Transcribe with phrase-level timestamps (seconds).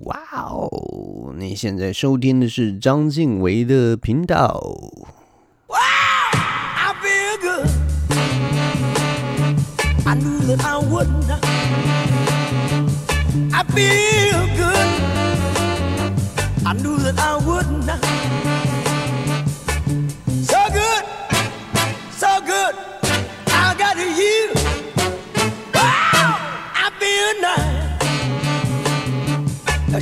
[0.00, 1.34] 哇哦！
[1.36, 4.60] 你现在收听的是张静维的频道。
[13.54, 14.11] I feel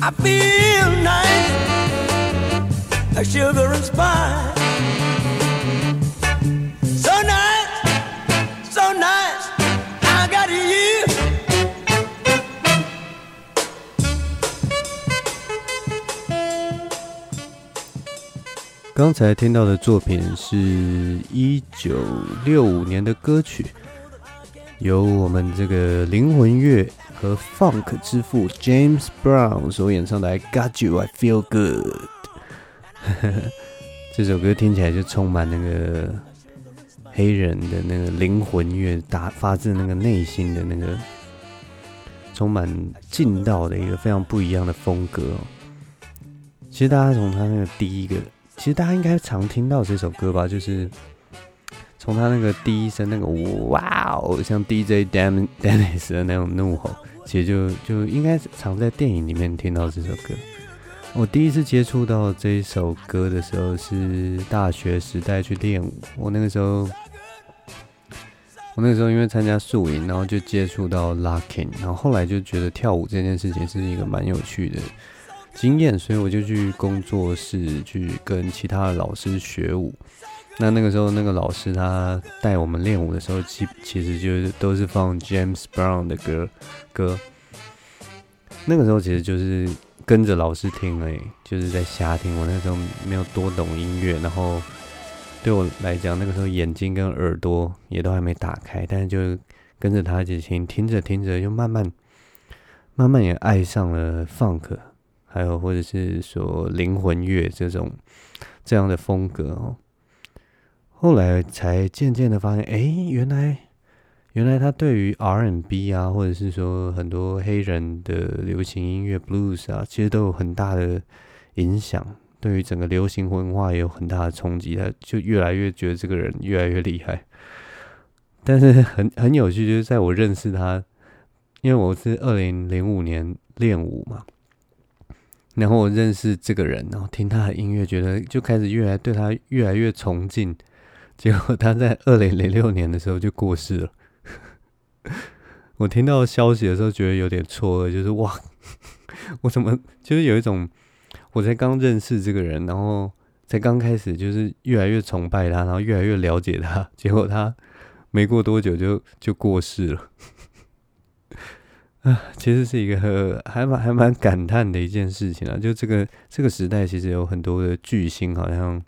[0.00, 4.58] I feel nice，I feel the response。
[18.98, 20.56] 刚才听到的作品是
[21.32, 21.94] 一九
[22.44, 23.64] 六五年的歌曲，
[24.80, 26.88] 由我们这个灵魂乐
[27.20, 31.96] 和 Funk 之父 James Brown 所演唱的《I Got You, I Feel Good
[34.16, 36.14] 》。这首歌听起来就充满那个
[37.04, 40.96] 黑人的那个灵魂乐，打发自那个内心的那个
[42.32, 42.68] 充满
[43.10, 45.22] 劲道的一个非常不一样的风格。
[46.70, 48.14] 其实大家从他那个第一个。
[48.56, 50.90] 其实大家应该常听到这首歌吧，就是
[51.98, 53.26] 从他那个第一声那个
[53.66, 56.94] 哇哦，像 DJ Dan Dennis 的那种怒吼，
[57.26, 60.34] 其实就就应该常在电影里面听到这首歌。
[61.14, 66.88] 我第一次接触到这一首歌的时候是大学时代去练舞，我那个时候，
[68.74, 74.78] 我那个时候因为参加宿营，然后就接触到 Locking，然后后来就觉得跳舞这件事情是一个蛮有趣的。
[75.54, 79.92] 经验，所以我就去工作室去跟其他的老师学舞。
[80.60, 86.48] 那那个时候，那个老师他带我们练舞的时候，其其实就是都是放 James Brown 的歌
[86.92, 87.18] 歌。
[88.66, 89.68] 那个时候其实就是
[90.04, 92.38] 跟着老师听而已，就是在瞎听。
[92.40, 92.76] 我那时候
[93.06, 94.60] 没有多懂音乐，然后
[95.44, 99.40] 对我来讲，那个时候眼睛跟耳朵也都还没打开，但是就
[99.78, 101.90] 跟着他一起听，听着听着，就慢慢
[102.96, 104.76] 慢慢也爱上了 Funk。
[105.30, 107.92] 还有，或者是说灵魂乐这种
[108.64, 109.76] 这样的风格哦，
[111.00, 112.78] 后来才渐渐的发现，哎，
[113.08, 113.56] 原来
[114.32, 121.00] 原来他对于 R&B 啊，或者是说很多黑人的流行音乐 Blues 啊，其实都有很大的
[121.54, 122.04] 影响，
[122.40, 124.74] 对于整个流行文化也有很大的冲击。
[124.74, 127.24] 他就越来越觉得这个人越来越厉害。
[128.42, 130.82] 但是很很有趣，就是在我认识他，
[131.60, 134.24] 因为我是二零零五年练舞嘛。
[135.54, 140.56] 然后我认识这个人，然后听他的音乐，觉得就开始越来对他越来越崇敬。
[141.18, 143.92] 结果他在二零零六年的时候就过世了。
[145.76, 148.32] 我听到消息的时候，觉得有点错愕，就是哇，
[149.42, 150.68] 我怎么就是有一种
[151.32, 153.10] 我才刚认识这个人，然后
[153.46, 157.54] 才刚开始就是越来越崇拜他，然后越来越了解他， 结果他
[158.12, 160.10] 没过多久就就过世了。
[162.02, 165.58] 啊，其实是一个还蛮还蛮感叹的一件事情啊！
[165.58, 168.80] 就这个这个时代，其实有很多的巨星，好像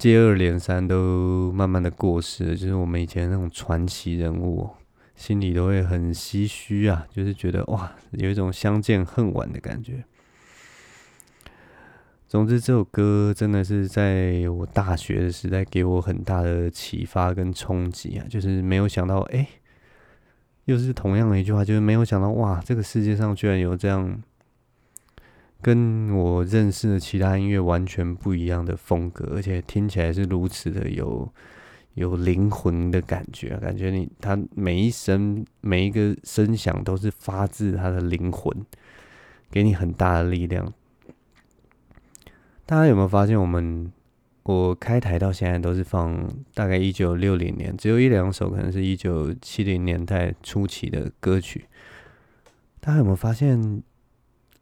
[0.00, 2.56] 接二连三都慢慢的过世了。
[2.56, 4.70] 就是我们以前那种传奇人物，
[5.14, 10.02] 心里都会很唏嘘啊，就是觉得哇，有一种相见恨晚的感觉。
[12.26, 18.24] 总之，这首歌真的是在我大学的时代给我很大的启发跟冲击啊！
[18.30, 19.46] 就是没有想到，哎。
[20.66, 24.22] 又是同样的一句话，就是没有想到哇，这个世界上居然有这样
[25.62, 31.32] 跟我认识的其他音乐完全不一样的风格，而且听起来是如此的有
[31.94, 38.54] 有灵魂的感觉，感觉你他每一声每一个声响都是发自他的灵魂，
[39.50, 40.72] 给你很大的力量。
[42.66, 43.92] 大家有没有发现我们？
[44.44, 51.66] 我开台到现在都是放大概一九六零年，只有一两首可能是一九七零年代初期的歌曲。
[52.80, 53.82] 大家有没有发现，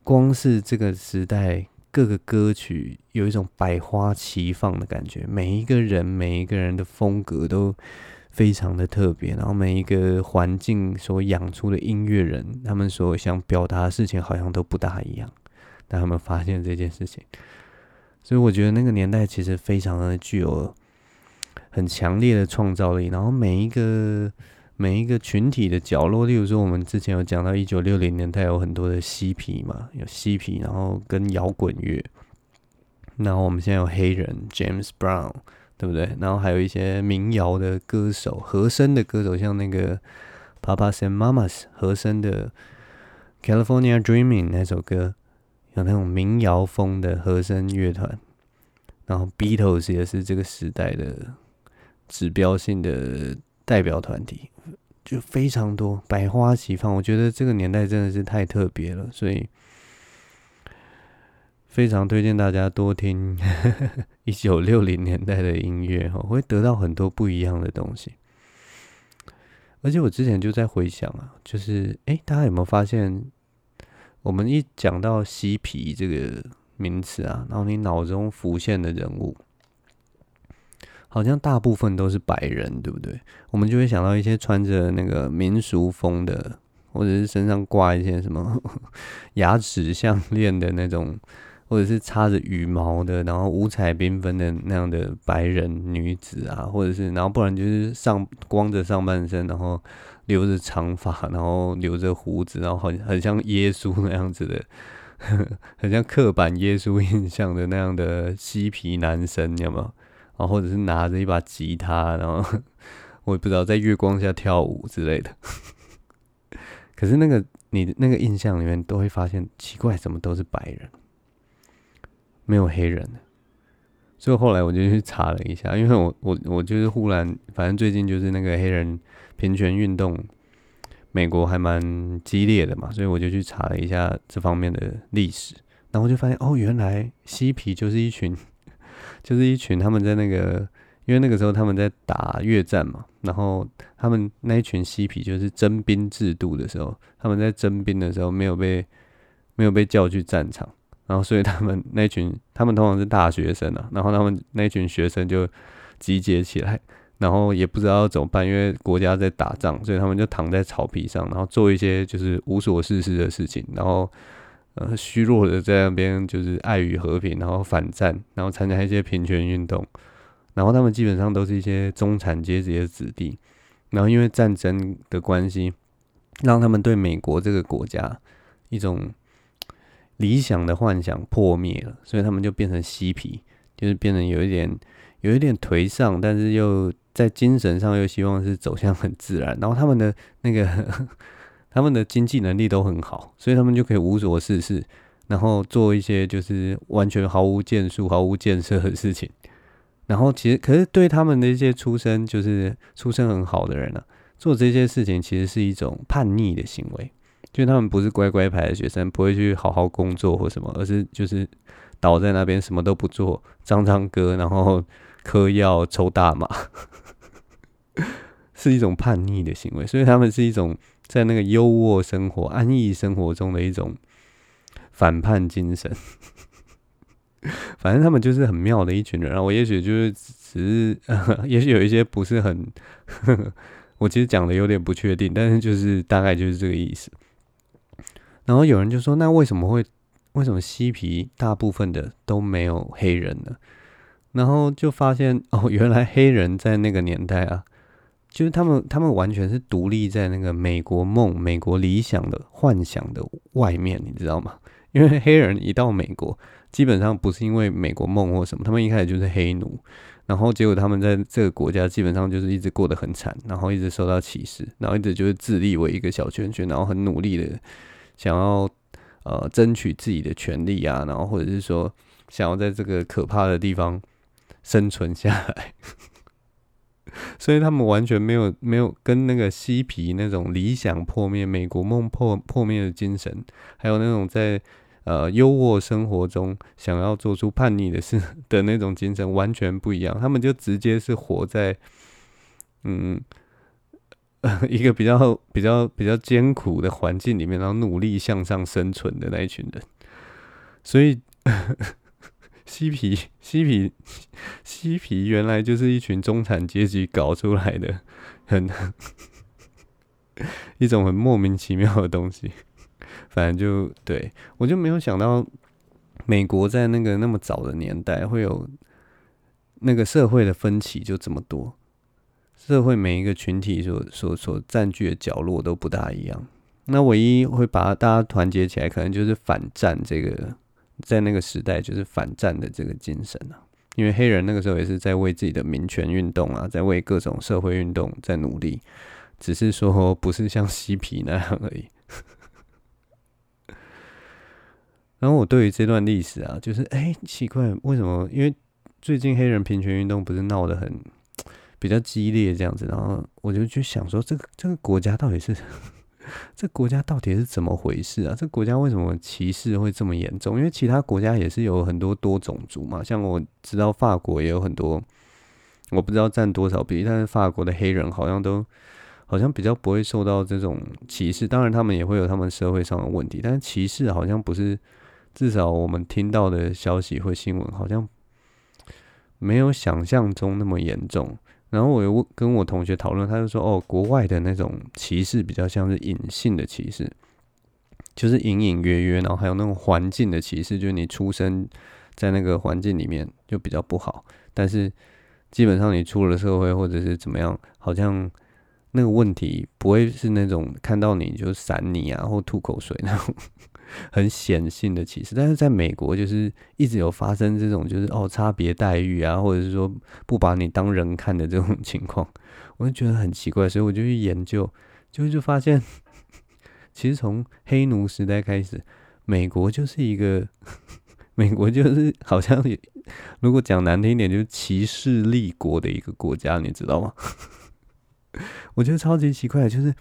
[0.08, 7.74] 光是这个时代各个歌曲有一种百花齐放的感觉，每一个人每一个人的风格都
[8.30, 15.30] 非常的特别，然后每一个环境所养出的音乐人，他们所想表达的事情好像都不大一样，
[15.86, 17.22] 但他们发现这件事情，
[18.22, 20.74] 所以我觉得那个年代其实非常的具有
[21.68, 24.32] 很强烈的创造力，然后每一个。
[24.80, 32.00] 每一个群体的角落，例如说，我们之前有讲到一九六零年代有很多的嬉皮嘛，有嬉皮，然后跟摇滚乐，
[33.16, 35.32] 然后我们现在有黑人 James Brown，
[35.76, 36.16] 对不对？
[36.20, 39.98] 然后还有一些民谣的歌手、和声的歌手，像那个
[40.62, 42.52] Papas and Mamas 和声的
[43.42, 45.16] California Dreaming 那首歌，
[45.74, 48.16] 有那种民谣风的和声乐团，
[49.06, 51.34] 然后 Beatles 也是这个时代的
[52.06, 54.50] 指标性的代表团体。
[55.08, 56.94] 就非常多，百花齐放。
[56.94, 59.48] 我觉得这个年代真的是太特别了，所以
[61.66, 63.38] 非常推荐大家多听
[64.24, 68.16] 一九六零年代的音乐，哈，会得到很多不一样的东西。
[69.80, 73.24] 而且我之前就在回想啊，就是哎，大家有没有发现，
[74.20, 76.44] 我们一讲到嬉皮这个
[76.76, 79.34] 名词啊，然后你脑中浮现的人物。
[81.08, 83.18] 好像大部分都是白人，对不对？
[83.50, 86.58] 我们就会想到一些穿着那个民俗风的，
[86.92, 88.60] 或者是身上挂一些什么
[89.34, 91.18] 牙齿项链的那种，
[91.66, 99.82] 或者是插着羽毛的，然后五彩缤纷的那样的白人女子啊，或者是，然后不然就是上光着上半身，然后
[100.26, 104.62] 留着长发，然后留着胡子，然后很很像耶稣那样子的，
[105.18, 105.46] 呵 呵
[105.78, 109.90] 很像刻板耶稣印象的那样的嬉皮男生，有没有？
[110.38, 112.60] 然后或者是拿着一把吉他，然后
[113.24, 115.34] 我也不知道在月光下跳舞之类的。
[116.94, 120.88] 可是那个你那个印象里面都会发现奇怪，怎么都是白人，
[122.46, 123.08] 没有黑人。
[124.16, 128.98] 所以后来我就去查了一下，因为我我我就是忽然，反正最近就是那个黑人
[129.36, 130.16] 平权运动，
[131.12, 135.54] 美国还蛮激烈的嘛，所以我就去查了一下这方面的历史，
[135.90, 138.36] 然后就发现哦，原来嬉皮就是一群。
[139.28, 140.66] 就是一群他们在那个，
[141.04, 148.82] 因为那个时候他们在打越战嘛，然后他们那一群嬉皮就是征兵制度的时候，他们在征兵的时候没有被
[149.54, 150.66] 没有被叫去战场，
[151.06, 155.46] 然后所以他们那群他们通常是大学生啊，然后他们那群学生就
[155.98, 156.80] 集结起来，
[157.18, 164.10] 然后也不知道怎么办，因为国家在打仗，所以他们就躺在草皮上，然后做一些就是无所事事的事情，然后。
[164.80, 169.84] 呃，虚弱的在那边就是爱与和平，然后反战，然后参加一些平权运动，
[170.54, 173.36] 然后他们基本上都是一些中产阶级的子弟，
[173.90, 175.72] 然后因为战争的关系，
[176.44, 178.20] 让他们对美国这个国家
[178.68, 179.10] 一种
[180.18, 183.42] 理想的幻想破灭了，所以他们就变成嬉皮，
[183.76, 184.78] 就是变成有一点
[185.22, 191.08] 有一点颓丧，但是又在精神上又希望是走向很自然，然后他们的那个。
[191.70, 194.82] 他们的经济能力都很好，所以他们就可以无所事事，
[195.26, 199.28] 然后做一些就是完全毫无建树、毫无建设的事情。
[200.06, 204.04] 然后其实，可是对他们的一些出身就是出身很好的人呢、啊，
[204.38, 207.12] 做这些事情其实是一种叛逆的行为，
[207.52, 211.46] 就他们不是乖乖牌的学生，不会去好好工作或什么，而是就是
[212.00, 214.82] 倒在那边什么都不做，唱唱歌，然后
[215.22, 216.48] 嗑药、抽大麻，
[218.54, 219.86] 是一种叛逆的行为。
[219.86, 220.74] 所以他们是一种。
[221.08, 223.96] 在那个优渥生活、安逸生活中的一种
[224.92, 225.90] 反叛精神，
[227.78, 229.30] 反正他们就是很妙的一群人。
[229.30, 230.98] 然后我也许就是只是，
[231.48, 232.66] 也许有一些不是很，
[233.98, 237.10] 我其实讲的有点不确定，但是就是大概就是这个意思。
[238.44, 239.84] 然后有人就说：“那为什么会
[240.32, 243.56] 为什么嬉皮大部分的都没有黑人呢？”
[244.32, 247.64] 然后就发现哦，原来黑人在那个年代啊。
[248.30, 253.22] 就是他们，他们完全是独立在那个美国梦、美国理想的幻想的
[253.54, 254.54] 外面，你知道吗？
[254.92, 256.38] 因为黑人一到美国，
[256.70, 259.78] 基本上不是因为美国梦或什么，他们一开始就是黑奴，
[260.26, 267.58] 然后结果他们在这个国家基本上就是一直过得很惨，然后一直受到歧视，然后一直就是自立为一个小圈圈，然后很努力的
[268.16, 268.68] 想要
[269.24, 271.92] 呃争取自己的权利啊，然后或者是说
[272.28, 274.00] 想要在这个可怕的地方
[274.62, 275.74] 生存下来。
[277.38, 283.44] 所以他们完全没有没有跟那个嬉皮那种理想破灭、美国梦破破灭的精神，
[283.76, 284.60] 还有那种在
[285.04, 290.18] 呃优渥生活中想要做出叛逆的事的那种精神完全不一样。
[290.20, 291.76] 他们就直接是活在
[292.84, 293.20] 嗯
[294.70, 299.82] 一个比较比较比较艰苦的环境里面，然后努力向上生存的那一群人。
[300.84, 301.20] 所以
[302.68, 303.92] 嬉皮嬉皮
[304.62, 308.00] 嬉皮原来就是一群中产阶级搞出来的，
[308.44, 308.68] 很
[310.76, 312.52] 一种很莫名其妙的东西。
[313.30, 315.44] 反正就对，我就没有想到
[316.26, 318.68] 美国在那个那么早的年代会有
[319.76, 321.74] 那个社会的分歧就这么多，
[322.54, 326.46] 社会每一个群体所所所占据的角落都不大一样。
[326.84, 330.54] 那唯一会把大家团结起来，可能就是反战这个，
[331.02, 333.62] 在那个时代就是反战的这个精神啊。
[333.96, 338.80] 因为黑人那个时候也是在为自己的民权运动啊，在为各种社会运动在努力，
[339.40, 341.88] 只是说不是像嬉皮那样而已。
[345.18, 348.28] 然后我对于这段历史啊，就是哎，奇怪，为什么？
[348.32, 348.54] 因为
[349.02, 350.96] 最近黑人平权运动不是闹得很
[351.80, 355.56] 比较激烈这样子，然后我就去想说，这个这个国家到底是？
[356.54, 358.34] 这国家到底是怎么回事啊？
[358.36, 360.58] 这国家为什么歧视会这么严重？
[360.58, 365.02] 因为其他国家也是有很多多种族嘛，像我知道法国也有很多，
[365.90, 368.64] 我不知道占多少比例，但是法国的黑人好像都
[369.26, 371.46] 好像比较不会受到这种歧视。
[371.46, 374.78] 当然，他们也会有他们社会上的问题，但是歧视好像不是，
[375.34, 378.08] 至少我们听到的消息或新闻好像
[379.38, 381.36] 没有想象中那么严重。
[381.70, 387.10] 然后我又跟我同学讨论，他就说：“哦，国外的那种歧视比较像是隐性的歧视，
[388.14, 391.68] 就是隐隐约约，然后还有那种环境的歧视，就是你出生
[392.14, 394.90] 在那个环境里面就比较不好，但是
[395.50, 398.30] 基本上你出了社会或者是怎么样，好像
[398.92, 403.34] 那个问题不会是那种看到你就闪你啊或吐口水那种。”
[404.12, 409.92] 很显性的歧视，但是在美国就是一直有发生这种，就是哦差别待遇啊，或者是说
[410.26, 412.26] 不把你当人看的这种情况，
[412.76, 414.70] 我就觉得很奇怪，所以我就去研究，
[415.10, 415.82] 就就发现，
[416.92, 418.82] 其实从黑奴时代开始，
[419.24, 420.48] 美国就是一个，
[421.34, 422.64] 美国就是好像
[423.40, 427.12] 如果讲难听一点，就是歧视立国的一个国家，你知道吗？
[428.74, 429.94] 我觉得超级奇怪，就是。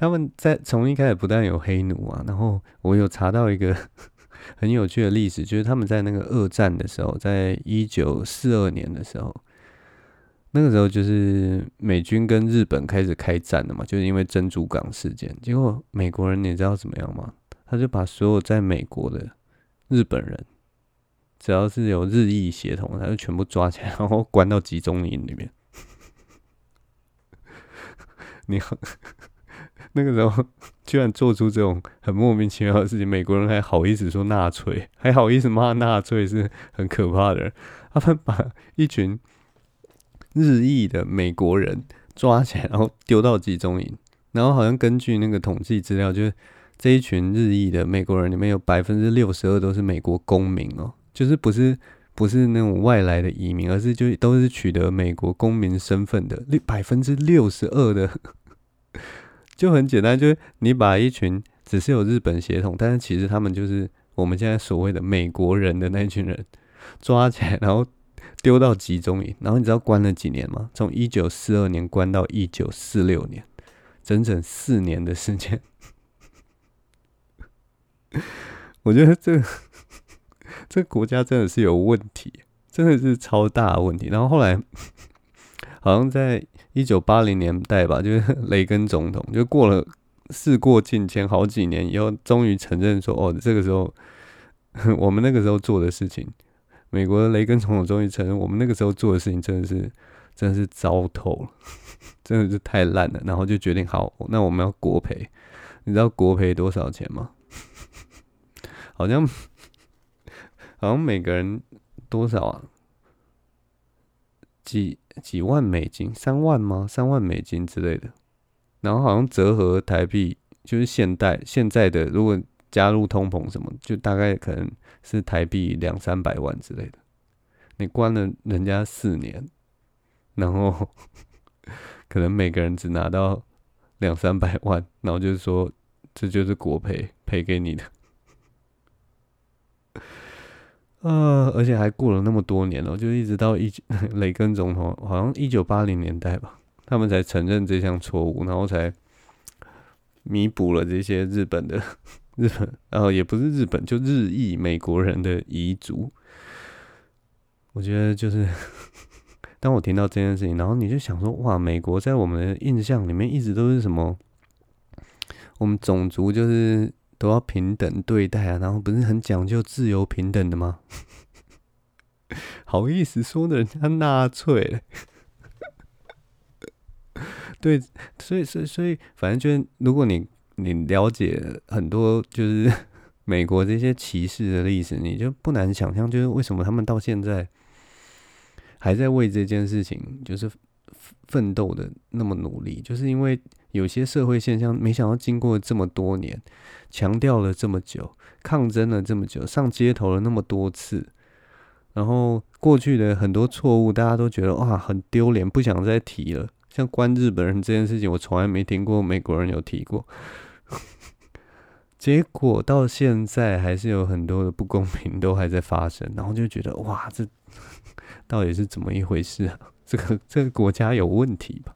[0.00, 3.76] 他们在从一开始不但有黑奴啊，然后我有查到一个
[4.56, 9.44] 很有趣的历史，就是他们在那个二战的时候，在一九四二年的时候，
[10.52, 15.36] 那个时候就是美军跟日本开始开战了嘛，就是因为珍珠港事件。
[15.42, 17.34] 结果美国人你知道怎么样吗？
[17.66, 19.32] 他就把所有在美国的
[19.88, 20.46] 日本人，
[21.38, 25.50] 只要是有日裔血统，他就全部抓起来，然后关到集中营里面。
[28.48, 28.78] 你好。
[29.92, 30.44] 那个时候
[30.84, 37.52] 居然做出这种很莫名其妙的事情，美国人还好意思说纳粹， 还好意思骂纳粹是很可怕的。
[37.92, 38.46] 他们把
[38.76, 39.18] 一群
[40.34, 41.84] 日裔的美国人
[42.14, 43.96] 抓起来，然后丢到集中营，
[44.32, 46.32] 然后好像根据那个统计资料，就是
[46.78, 51.76] 这一群日裔的美国人里面有百分之六十二都是美国公民哦，就是不是
[52.14, 58.10] 不是那种外来的移民，而是就都是取得美国公民身份的，六百分之六十二的。
[59.60, 66.46] 就很简单，就是你把一群只是有日本血统，但是其实他们就是我们现在所谓的美国人的那群人
[66.98, 67.84] 抓起来，然后
[68.40, 70.70] 丢到集中营，然后你知道关了几年吗？
[70.72, 73.44] 从一九四二年关到一九四六年，
[74.02, 75.60] 整整四年的时间。
[78.84, 79.42] 我觉得这
[80.70, 82.32] 这国家真的是有问题，
[82.70, 84.08] 真的是超大的问题。
[84.08, 84.58] 然后后来
[85.82, 86.46] 好像在。
[86.72, 89.86] 一九八零年代吧，就是 雷根总统，就过了
[90.30, 93.92] 事过境迁好几年以后，终于承认说：“哦，这个时候
[94.98, 96.26] 我们那个时候做的事情，
[96.90, 99.90] 美国的雷根总统终于承认，我们那个时候做的事情真的是
[100.36, 101.50] 真的是糟透了，
[102.22, 105.28] 真的是太烂了。”然后就决定好，那我们要国赔。
[105.84, 107.30] 你知道国赔多少钱吗？
[108.94, 109.26] 好像
[110.76, 111.62] 好像每个人
[112.08, 112.62] 多少啊？
[114.62, 114.98] 几？
[115.22, 116.86] 几万美金，三万吗？
[116.88, 118.10] 三万美金之类的，
[118.80, 122.40] 然后好像折合台币，就是现代现在的，如果
[122.70, 124.70] 加入通膨什么，就大概可能
[125.02, 126.98] 是台币两三百万之类的。
[127.78, 129.46] 你关了人家四年，
[130.34, 130.88] 然后
[132.08, 133.42] 可能每个人只拿到
[133.98, 135.70] 两三百万，然后就是说
[136.14, 137.82] 这就是国赔赔给你的。
[141.00, 143.72] 呃，而且还过了那么多年了，就一直到一
[144.12, 148.92] 雷根总统，好像一九八零年代吧，他们才承认这项错误，然后才
[150.22, 151.82] 弥补了这些日本的
[152.36, 156.12] 日本，呃也不是日本，就日裔美国人的遗族。
[157.72, 158.46] 我觉得就是，
[159.58, 164.18] 当我听到这件事情，然后你就想说，哇，美国在我们的印象里面一直都是什么？
[165.58, 170.78] 我们种族就是都要平等对待啊，然后不是很讲究自由平等的吗？
[172.64, 174.80] 好意思说人家纳粹，
[177.60, 177.78] 对，
[178.18, 182.72] 所以所以所以，反正就是如果你你了解很多就是
[183.26, 187.46] 美国这些歧视的历史，你就不难想象，就是为什么他们到现在
[188.78, 190.50] 还在为这件事情就是
[191.28, 193.38] 奋斗的那么努力，就是因为
[193.72, 196.40] 有些社会现象，没想到经过这么多年，
[196.90, 201.08] 强调了这么久，抗争了这么久，上街头了那么多次。
[201.92, 206.48] 然后过去的很多错误，大家都觉得哇很丢脸，不想再提了。
[206.68, 210.06] 像关日本人这件事情，我从来没听过美国人有提过。
[211.98, 217.26] 结果到现在还是有很多的不公平都还在发生，然后就觉得哇，这
[218.26, 219.58] 到底是怎么一回事啊？
[219.84, 221.74] 这个这个国家有问题吧？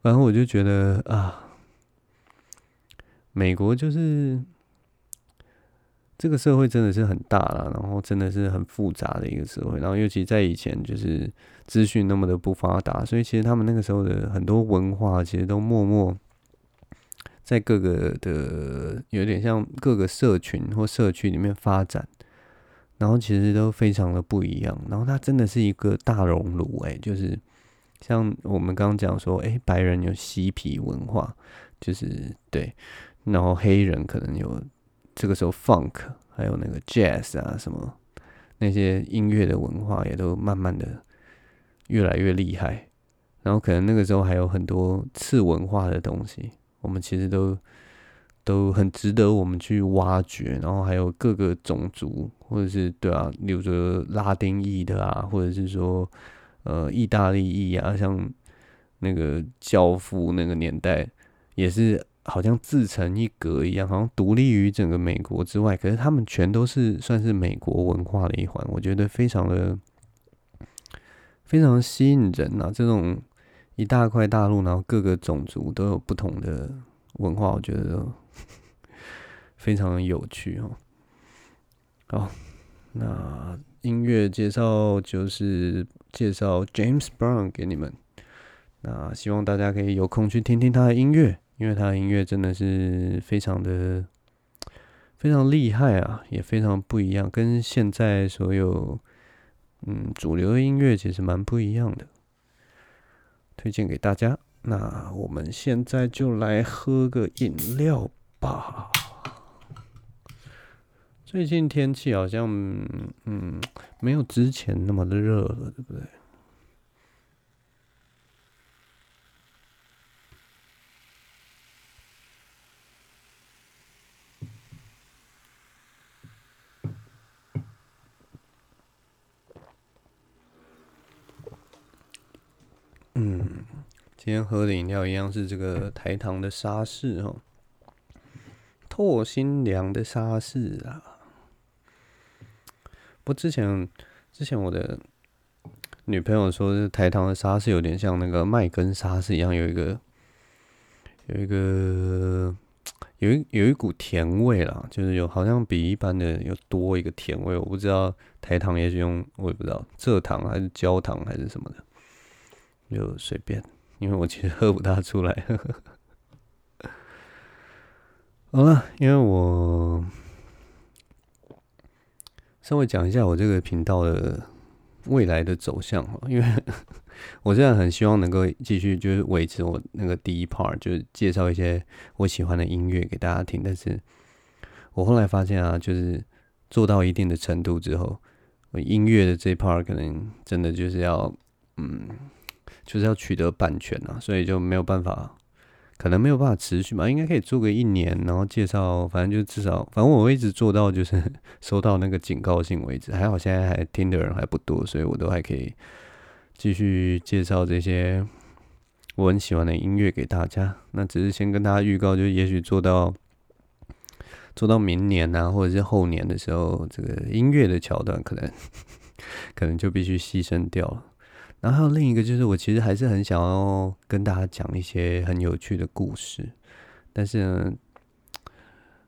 [0.00, 1.43] 然后我就觉得啊，
[3.34, 4.40] 美国就是。
[6.16, 11.28] 这个社会真的是很大了，然后真的是很复杂的一个社会，然后尤其在以前就是
[11.66, 16.16] 资讯那么的不发达，所以其实他们那个时候的很多文化其实都默默
[17.42, 22.06] 在各个的有点像各个社群或社区里面发展，
[22.98, 27.36] 然后其实都非常的不一样，然后它真的是一个大熔炉，哎，就是
[28.00, 31.34] 像我们刚刚讲说，哎，白人有嬉皮文化，
[31.80, 32.72] 就是对，
[33.24, 34.62] 然后黑人可能有。
[35.16, 35.92] 这个时候，funk
[36.28, 37.94] 还有那个 jazz 啊，什么
[38.58, 41.04] 那些音乐的文化也都慢慢的
[41.86, 42.88] 越来越厉害。
[43.44, 46.50] 然后可能那个时候还有很多次文化的东西，
[46.80, 47.56] 我们其实都
[48.42, 50.58] 都很值得我们去挖掘。
[50.60, 56.10] 然后还有各个种族，或者是对啊，比如说拉丁裔的啊，或者是说
[56.64, 58.28] 呃意大利裔啊，像
[58.98, 61.08] 那个教父那个年代
[61.54, 62.04] 也是。
[62.24, 65.76] 好像自成一格一样，好像独立于整个美国之外。
[65.76, 69.78] 可是他们全都是算是美国文化的一环，我觉得非常的
[71.44, 72.70] 非常吸引人啊！
[72.74, 73.20] 这种
[73.76, 76.70] 一大块大陆，然后各个种族都有不同的
[77.14, 78.06] 文化，我觉得
[79.56, 80.76] 非常的有趣哦。
[82.06, 82.30] 好，
[82.92, 87.92] 那音乐介绍就是介绍 James Brown 给你们。
[88.80, 91.38] 那希望大家可以有空去听听他的音乐。
[91.56, 94.04] 因为他的音乐真的是非常的
[95.16, 98.98] 非常厉害啊，也非常不一样，跟现在所有
[99.86, 102.06] 嗯主流的音乐其实蛮不一样的，
[103.56, 104.38] 推荐给大家。
[104.62, 108.90] 那我们现在就来喝个饮料吧。
[111.24, 112.46] 最近天气好像
[113.24, 113.60] 嗯
[114.00, 116.02] 没有之前那么的热了，对不对？
[133.16, 133.64] 嗯，
[134.16, 137.36] 今天喝的饮料一样是这个台糖的沙士哦，
[138.88, 141.00] 透心凉的沙士啊。
[143.22, 143.88] 不，之前
[144.32, 144.98] 之前我的
[146.06, 150.00] 女朋友说，是台糖的沙士有点像那个麦根沙士一样，有一个
[151.28, 152.54] 有一个
[153.18, 157.56] 有一有一股甜味啦，就是有好像比一般的有多一个甜味。
[157.56, 161.76] 我不知道台糖也是用，我也不知道蔗糖还是焦糖还是什么的。
[162.94, 163.62] 就随便，
[163.98, 165.44] 因为我其实喝不大出来。
[168.52, 170.04] 好了，因为我
[172.62, 174.46] 稍微讲一下我这个频道的
[175.06, 176.46] 未来的走向，因为
[177.42, 181.84] 我现在很希望能够继续就是维持我那个第一 part，就是介绍一些
[182.18, 183.60] 我喜欢的音乐给大家听。
[183.64, 184.00] 但是
[184.92, 186.24] 我后来发现啊，就是
[186.70, 188.20] 做到一定的程度之后，
[188.74, 191.34] 音乐的这 part 可能真的就是要
[191.76, 192.08] 嗯。
[192.84, 195.34] 就是要取得版权啊，所以就没有办法，
[195.96, 201.22] 可能没有办法持续嘛，应该可以做个一年，然后介绍，反正就至少，反正我会一直做到就是
[201.60, 203.12] 收到那个警告信为止。
[203.12, 205.72] 还好现在还听的人还不多，所以我都还可以
[206.56, 208.26] 继续介绍这些
[209.16, 210.76] 我很喜欢的音乐给大家。
[210.92, 213.14] 那只是先跟大家预告，就也许做到
[214.56, 218.50] 做到明年啊，或者是后年的时候，这个音乐的桥段可能
[219.54, 221.02] 可能就必须牺牲掉了。
[221.64, 226.46] 然后还有另一个，就是我其实还是很想要跟大家讲一些很有趣的故事，
[227.10, 227.72] 但是呢，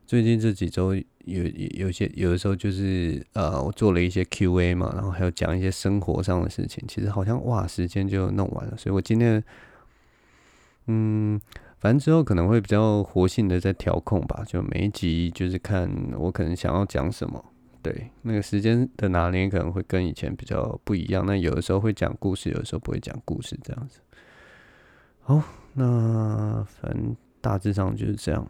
[0.07, 1.43] 最近这几周有
[1.75, 9.43] 有些有的时候就是呃，我做了一些 Q&A 嘛，然后还有讲一些生活上的事情，其实好像哇，时间就弄完了，所以我今天
[10.87, 11.39] 嗯，
[11.77, 17.45] 反正之后可能会比较活性的在调控吧，就每一集就是看我可能想要讲什么，
[17.89, 21.25] 对，那个时间的拿捏可能会跟以前比较不一样。
[21.25, 23.99] 那有的时候会讲故事，有的时候不会讲故事，这样子。
[25.21, 25.41] 好，
[25.73, 28.45] 那反正大致上就是这样。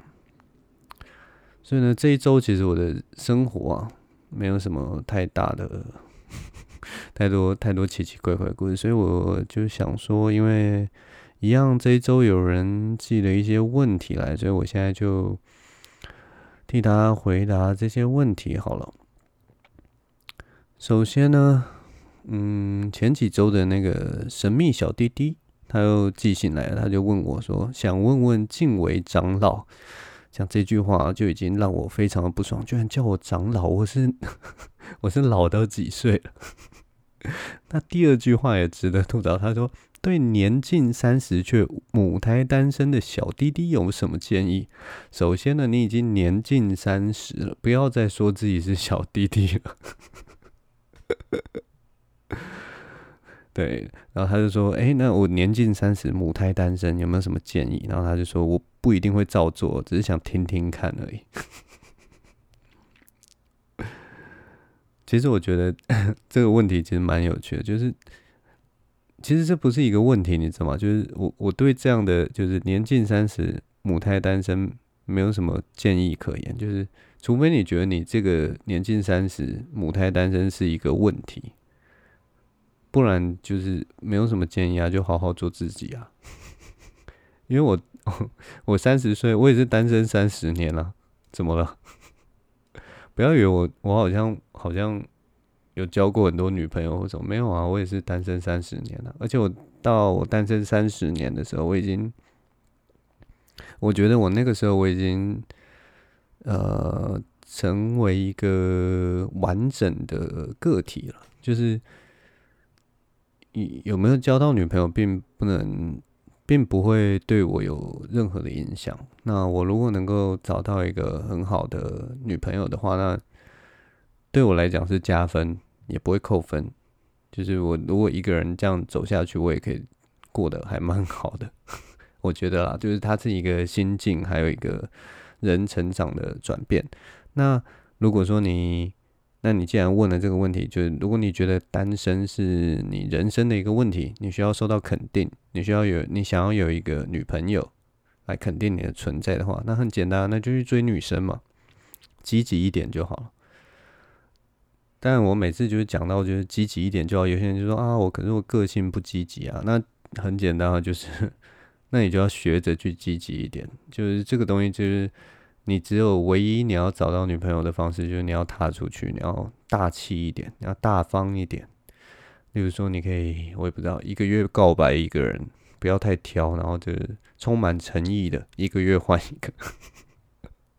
[1.61, 3.87] 所以呢，这一周其实我的生活啊，
[4.29, 5.85] 没有什么太大的、
[7.13, 10.89] 太多太多奇奇怪怪的故事，所以我就想说，因为。
[11.39, 15.37] 一样，这一周有人寄了一些问题来，所以我现在就
[16.65, 18.91] 替他回答这些问题好了。
[20.79, 21.65] 首先呢，
[22.25, 25.35] 嗯，前几周的那个神秘小弟弟，
[25.67, 29.65] 他又寄信来了，他就问我说：“想问问静为长老，
[30.31, 34.13] 像这句话就已经让我非常的不爽，居然叫我长老，我是
[35.01, 36.31] 我是老到几岁了？”
[37.71, 39.71] 那第二句话也值得吐槽，他说。
[39.99, 44.69] 对年近三十却母胎单身的小弟弟有什么建议？
[45.11, 49.75] 首先呢，你已经年近三十了，不要再说自己是小弟弟了。
[53.53, 61.21] 对，然后他就说：“哎，那我年近三十，母胎单身，有没有什么建议？”然后他就说：“我不一定会照做，只是想听听看而已。
[65.07, 65.73] ”其实我觉得
[66.29, 67.93] 这个问题其实蛮有趣的，就是。
[69.19, 70.77] 其实这不是一个问题，你知道吗？
[70.77, 74.71] 就是我我对这样的就是年近三十母胎单身
[75.05, 76.87] 没有什么建议可言，就是
[77.27, 81.51] 除非你觉得你这个年近三十母胎单身是一个问题，
[82.89, 86.09] 不然就是没有什么建议啊，就好好做自己啊。
[87.47, 87.77] 因为我
[88.63, 90.93] 我三十岁，我也是单身三十年了，
[91.33, 91.77] 怎么了？
[93.13, 95.03] 不要以为我我好像好像。
[95.73, 97.63] 有交过很多女朋友或者没有啊？
[97.63, 102.11] 我也是单身三十年了，而且我到我单身三十年的时候，我已经，
[103.79, 105.43] 我觉得我那个时候我已经，
[106.43, 111.15] 呃，成为一个完整的个体了。
[111.41, 111.79] 就是，
[113.83, 116.01] 有没有交到女朋友，并不能，
[116.45, 118.97] 并不会对我有任何的影响。
[119.23, 123.19] 那我如果能够找到一个很好的女朋友的话，那
[124.31, 125.57] 对我来讲是加分。
[125.87, 126.69] 也不会扣分，
[127.31, 129.81] 就是我如果一个人这样走下去，我也可以
[130.33, 131.49] 过得还蛮好的。
[132.19, 134.89] 我觉得啦，就是他是一个心境，还有一个
[135.39, 136.85] 人成长的转变。
[137.33, 137.61] 那
[137.97, 138.93] 如果说你，
[139.41, 147.71] 那你既然问了这个问题，就是如果你觉得单身是你人生的一个问题，你需要受到肯定，你需要有你想要有一个女朋友
[148.25, 151.41] 来肯定你的存在的话，那很简单，那就去追女生嘛，
[152.23, 153.31] 积极一点就好了。
[154.99, 159.61] 但我每次就是讲到就是积极一点就好，有些人就说啊，我可是我个性不积极啊。
[159.63, 159.81] 那
[160.21, 161.31] 很简单啊，就是
[161.89, 163.67] 那你就要学着去积极一点。
[163.91, 165.09] 就是这个东西，就是
[165.65, 171.67] 你只有唯一你要找到女朋友的方式，就是你要踏出去，你要大气一点，你要大方一点。
[172.53, 175.47] 例如说，你可以我也不知道，一个月告白一个人，
[175.77, 179.53] 不要太挑，然后就是充满诚意的，一个月换一个。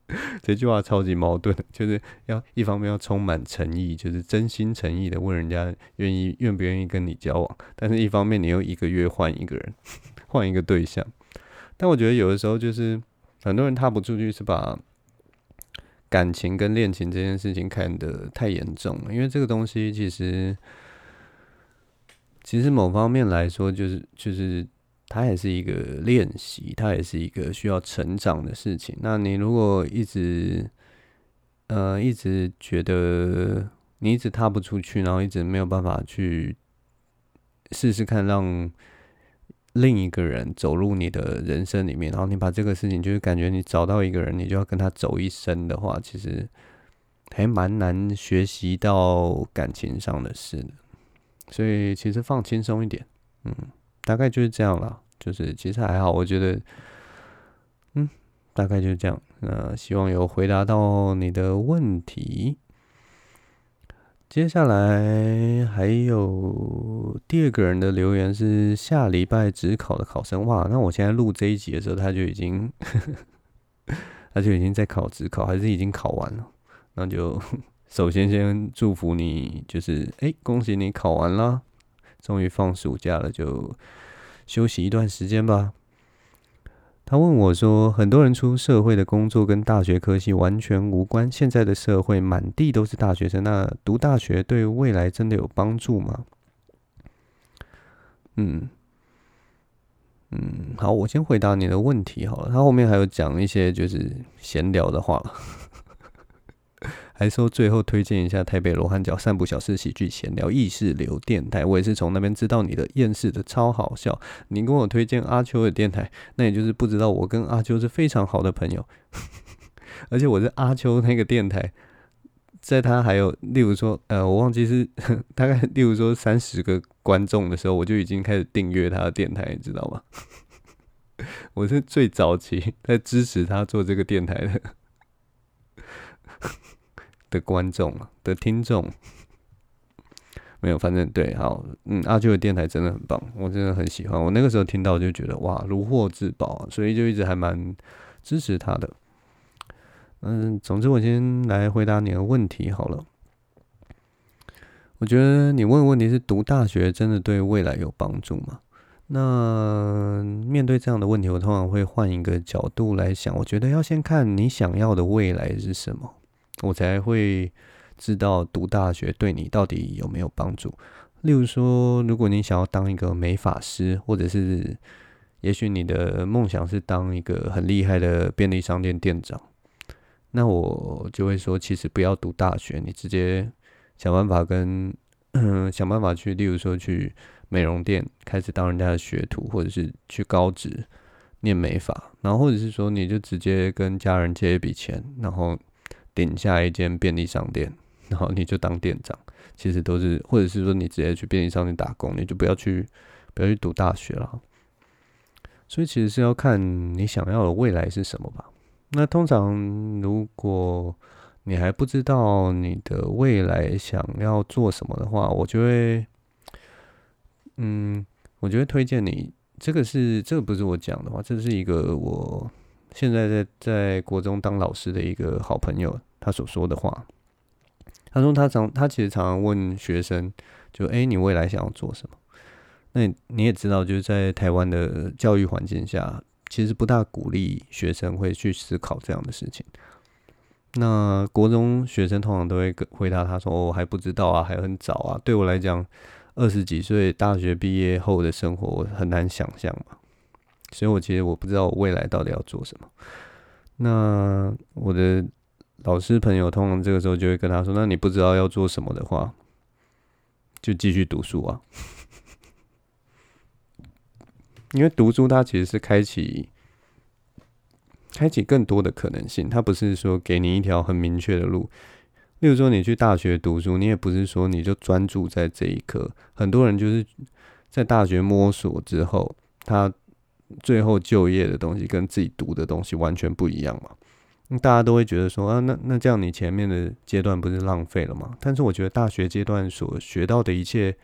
[0.42, 9.74] 这句话超级矛盾，就是要一方面要充满诚意，就是真心诚意的问人家愿意愿不愿意跟你交往，但是一方面你又一个月换一个人，
[10.28, 11.04] 换一个对象。
[11.76, 12.98] 但我觉得有的时候就是
[13.42, 14.78] 很多人踏不出去，是把
[16.08, 20.56] 感情跟恋情这件事情看得太严重了，因为这个东西其实
[22.44, 24.66] 其实某方面来说，就是就是。
[25.10, 28.94] 它也是一个练习，它也是一个需要成长的事情。
[29.00, 30.70] 那你如果一直，
[31.68, 36.54] 呃，一直觉得你一直踏不出去，然后一直没有办法去
[37.72, 38.70] 试试看让
[39.80, 46.48] 另一个人走入你的人生里面，然后你把这个事情就是感觉你找到一个人，你就要跟他走一生的话，其实
[47.34, 50.70] 还蛮难学习到感情上的事的。
[51.50, 53.06] 所以其实放轻松一点，
[53.44, 53.54] 嗯。
[54.02, 56.58] 大概就是这样了，就是其实还好，我觉得，
[57.92, 58.08] 嗯，
[58.54, 59.20] 大概就是这样。
[59.40, 62.56] 那希望有回答到你的问题。
[64.28, 72.70] 接下来还有第二个人的留言是下礼拜指考的考生，哇，那我现在录这一集的时候，他就已经，
[74.34, 76.46] 他就已经在考指考，还是已经考完了？
[76.94, 77.40] 那就
[77.88, 81.62] 首先先祝福你，就是哎、恭喜你考完了。
[82.20, 83.74] 终于放暑假了，就
[84.46, 85.72] 休息一段时间吧。
[87.10, 96.26] 他问我说：“很多人出社会的工作跟大学科系完全无关，现在的社会满地都是大学生，那读大学对未来真的有帮助吗？”
[98.36, 98.68] 嗯，
[100.32, 102.50] 嗯，好，我先回答你的问题好了。
[102.50, 105.18] 他后面还有讲一些就是闲聊的话，
[107.18, 111.64] 还说最后推荐一下台北罗汉角散步小事喜剧闲聊意识流电台。
[111.64, 114.20] 我也是从那边知道你的厌世的超好笑。
[114.46, 118.86] 你跟我推荐阿秋的电台，那也就是不知道我跟阿秋是非常好的朋友，
[120.10, 121.72] 而且我是阿秋那个电台。
[122.60, 124.88] 在他还有，例如说，呃，我忘记是
[125.34, 130.02] 大概，例如说三十个观众的时候，我就已经开始订阅他的电台，你知道吗？
[131.54, 134.60] 我是最早期在支持他做这个电台的
[137.30, 138.88] 的观众的听众，
[140.60, 144.20] 没有，反正对，好，嗯，阿秋的电台真的很棒，我真的很喜欢。
[144.22, 147.76] 我那个时候听到就觉得哇，如获至宝，所以就一直还蛮
[148.22, 148.90] 支持他的。
[150.20, 153.04] 嗯，总之我先来回答你的问题好了。
[154.98, 158.60] 我觉得你问的问题是读大学真的对未来有帮助吗？
[159.10, 163.34] 那面对这样的问题，我通常会换一个角度来想。
[163.36, 166.16] 我觉得要先看你想要的未来是什么，
[166.62, 167.50] 我才会
[167.96, 170.72] 知道读大学对你到底有没有帮助。
[171.22, 174.76] 例如说，如果你想要当一个美发师，或者是
[175.40, 179.40] 也许你的梦想是当一个很厉害的便利商店店长。
[180.32, 183.50] 那我就会说，其实不要读大学，你直接
[183.96, 184.94] 想办法跟
[185.72, 187.12] 想办法去，例如说去
[187.48, 190.84] 美容店开始当人家的学徒，或者是去高职
[191.40, 195.58] 念美发，然后或者是说你就直接跟家人借一笔钱，然后
[196.18, 197.72] 顶下一间便利商店，
[198.10, 199.16] 然后你就当店长。
[199.54, 202.84] 其实都是，或者是说你直接去便利商店打工，你就不要去
[203.34, 204.40] 不要去读大学了。
[205.68, 206.58] 所以其实是要看
[206.94, 208.44] 你想要的未来是什么吧。
[208.90, 209.54] 那通常，
[210.00, 210.94] 如果
[211.44, 216.06] 你还不知道你的未来想要做什么的话，我就会，
[217.56, 218.04] 嗯，
[218.40, 219.32] 我就会推荐你。
[219.58, 222.48] 这个是这个不是我讲的话，这是一个我
[222.94, 227.06] 现在在在国中当老师的一个好朋友他所说的话。
[228.10, 230.32] 他说他常他其实常常问学生，
[230.72, 232.16] 就诶，你未来想要做什么？
[232.92, 236.22] 那你也知道，就是在台湾的教育环境下。
[236.50, 239.66] 其实不大鼓励学生会去思考这样的事情。
[240.76, 245.84] 那国中学生通常都会回答他说：“我还不知道啊，还很早啊。”对我来讲，
[246.36, 249.98] 二十几岁大学毕业后的生活我很难想象嘛。
[250.72, 252.88] 所以我其实我不知道我未来到底要做什么。
[253.76, 255.22] 那我的
[255.84, 259.32] 老师朋友通常这个时候就会跟他说：“那你不知道要做什么的话，
[260.60, 261.60] 就继续读书啊。
[264.74, 266.48] ”因为读书，它其实是开启、
[268.12, 269.48] 开启更多的可能性。
[269.48, 271.70] 它不是说给你一条很明确的路。
[272.40, 276.10] 例如说，你去大学读书，你也不是说你就专注在这一科。
[276.34, 277.06] 很多人就是
[277.70, 279.92] 在大学摸索之后，他
[280.62, 283.90] 最后就业的东西跟自己读的东西完全不一样嘛。
[284.62, 288.36] 大家都会觉得说啊，那那这样你前面的阶段不是浪费了吗？
[288.40, 290.96] 但是我觉得大学阶段所学到的一切。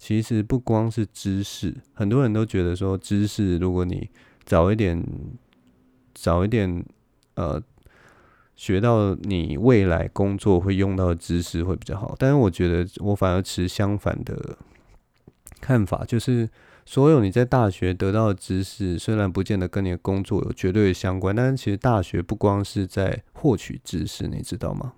[0.00, 4.08] 其实不光是知识，很多人都觉得说知识，如果你
[4.44, 5.04] 早一点、
[6.14, 6.84] 早一点，
[7.34, 7.60] 呃，
[8.54, 12.14] 学到你未来工作会用到的知识会比较好。
[12.16, 14.56] 但是我觉得我反而持相反的
[15.60, 16.48] 看法，就是
[16.88, 24.94] 所有你在大学得到的知识，虽然不见得跟你的工作有绝对的相关，但是其实大学不光是在获取知识，你知道吗？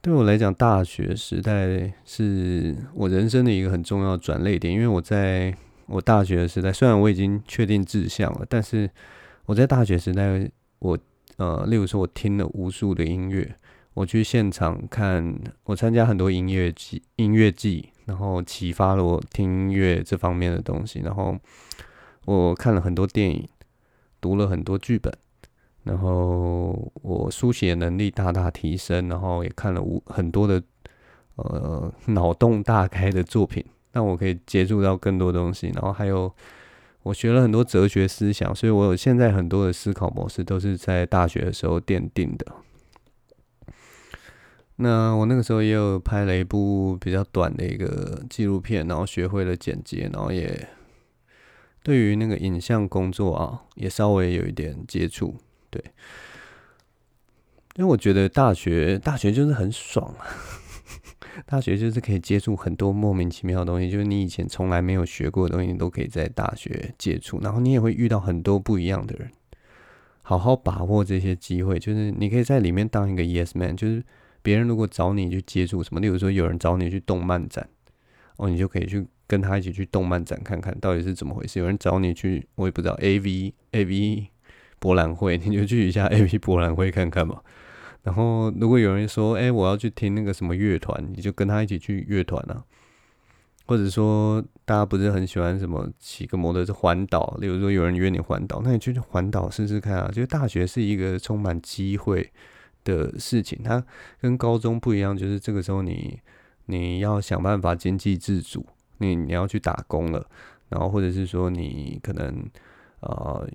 [0.00, 4.72] 对我来讲，大学时代是我人生的一个很重要的转捩点。
[4.72, 8.88] 因为我在我大学的时代，虽然我已经确定志向了，但是
[9.44, 10.98] 我在大学时代，我
[11.36, 13.54] 呃，例如说，我听了无数的音乐，
[13.92, 21.00] 我去现场看，我参加很多音乐季，音乐季，然后启发了我听音乐这方面的东西。
[21.00, 21.36] 然后
[22.24, 23.48] 我看了很多电影，
[24.20, 25.12] 读了很多剧本。
[25.84, 30.62] 然后我书写能力大大提升，然后也看了无很多的
[31.34, 35.72] 呃脑洞大开的作品，让我可以接触到更多东西。
[35.74, 36.32] 然后还有
[37.02, 42.46] 我学了很多哲学思想，所以我有现在很多的思考模式都是在大学的时候奠定的。
[44.82, 50.68] 那我那个时候也有拍了一部比较短的一个纪录片，然后学会了剪辑，然后也
[51.84, 55.36] 对于那个影像工作啊，也稍微有一点接触。
[55.70, 55.82] 对，
[57.76, 60.26] 因为我觉得大学大学就是很爽啊，
[61.46, 69.30] 大学就是可以接触很多莫名其妙的东西，就是你以前从来没有学过的东西，你都可以在大学接触，然后你也会遇到很多不一样的人，
[70.22, 74.04] 好好把握这些机会，就是你可以在里面当一个 yes man，就是
[74.42, 77.68] 别人如果找你去接触什么，例如说有人找你去动漫展，
[78.36, 79.06] 哦，你就可以去。
[79.24, 81.58] 跟他一起去动漫展看看到底是怎么回事。
[81.58, 84.28] 有人找你去，我也不知道 A V A V
[84.78, 87.40] 博览会， 你就去一下 A V 博览会看看嘛。
[88.02, 92.62] 然后如果有人说，哎、我要去听那个什么乐团，你就跟他一起去乐团啊。
[93.64, 97.38] 或者说，大家不是很喜欢什么骑个摩托车环岛？
[97.40, 100.08] 例如说，有人约你环岛，那你去环岛试试看啊！
[100.08, 102.30] 就是大学是一个充满机会
[102.84, 103.84] 的事情，它
[104.20, 106.20] 跟高中不一样，就是这个时候你
[106.66, 108.64] 你要想办法经济自主，
[108.98, 110.26] 你你要去打工了，
[110.68, 112.44] 然后或者是说你可能
[113.00, 113.48] 呃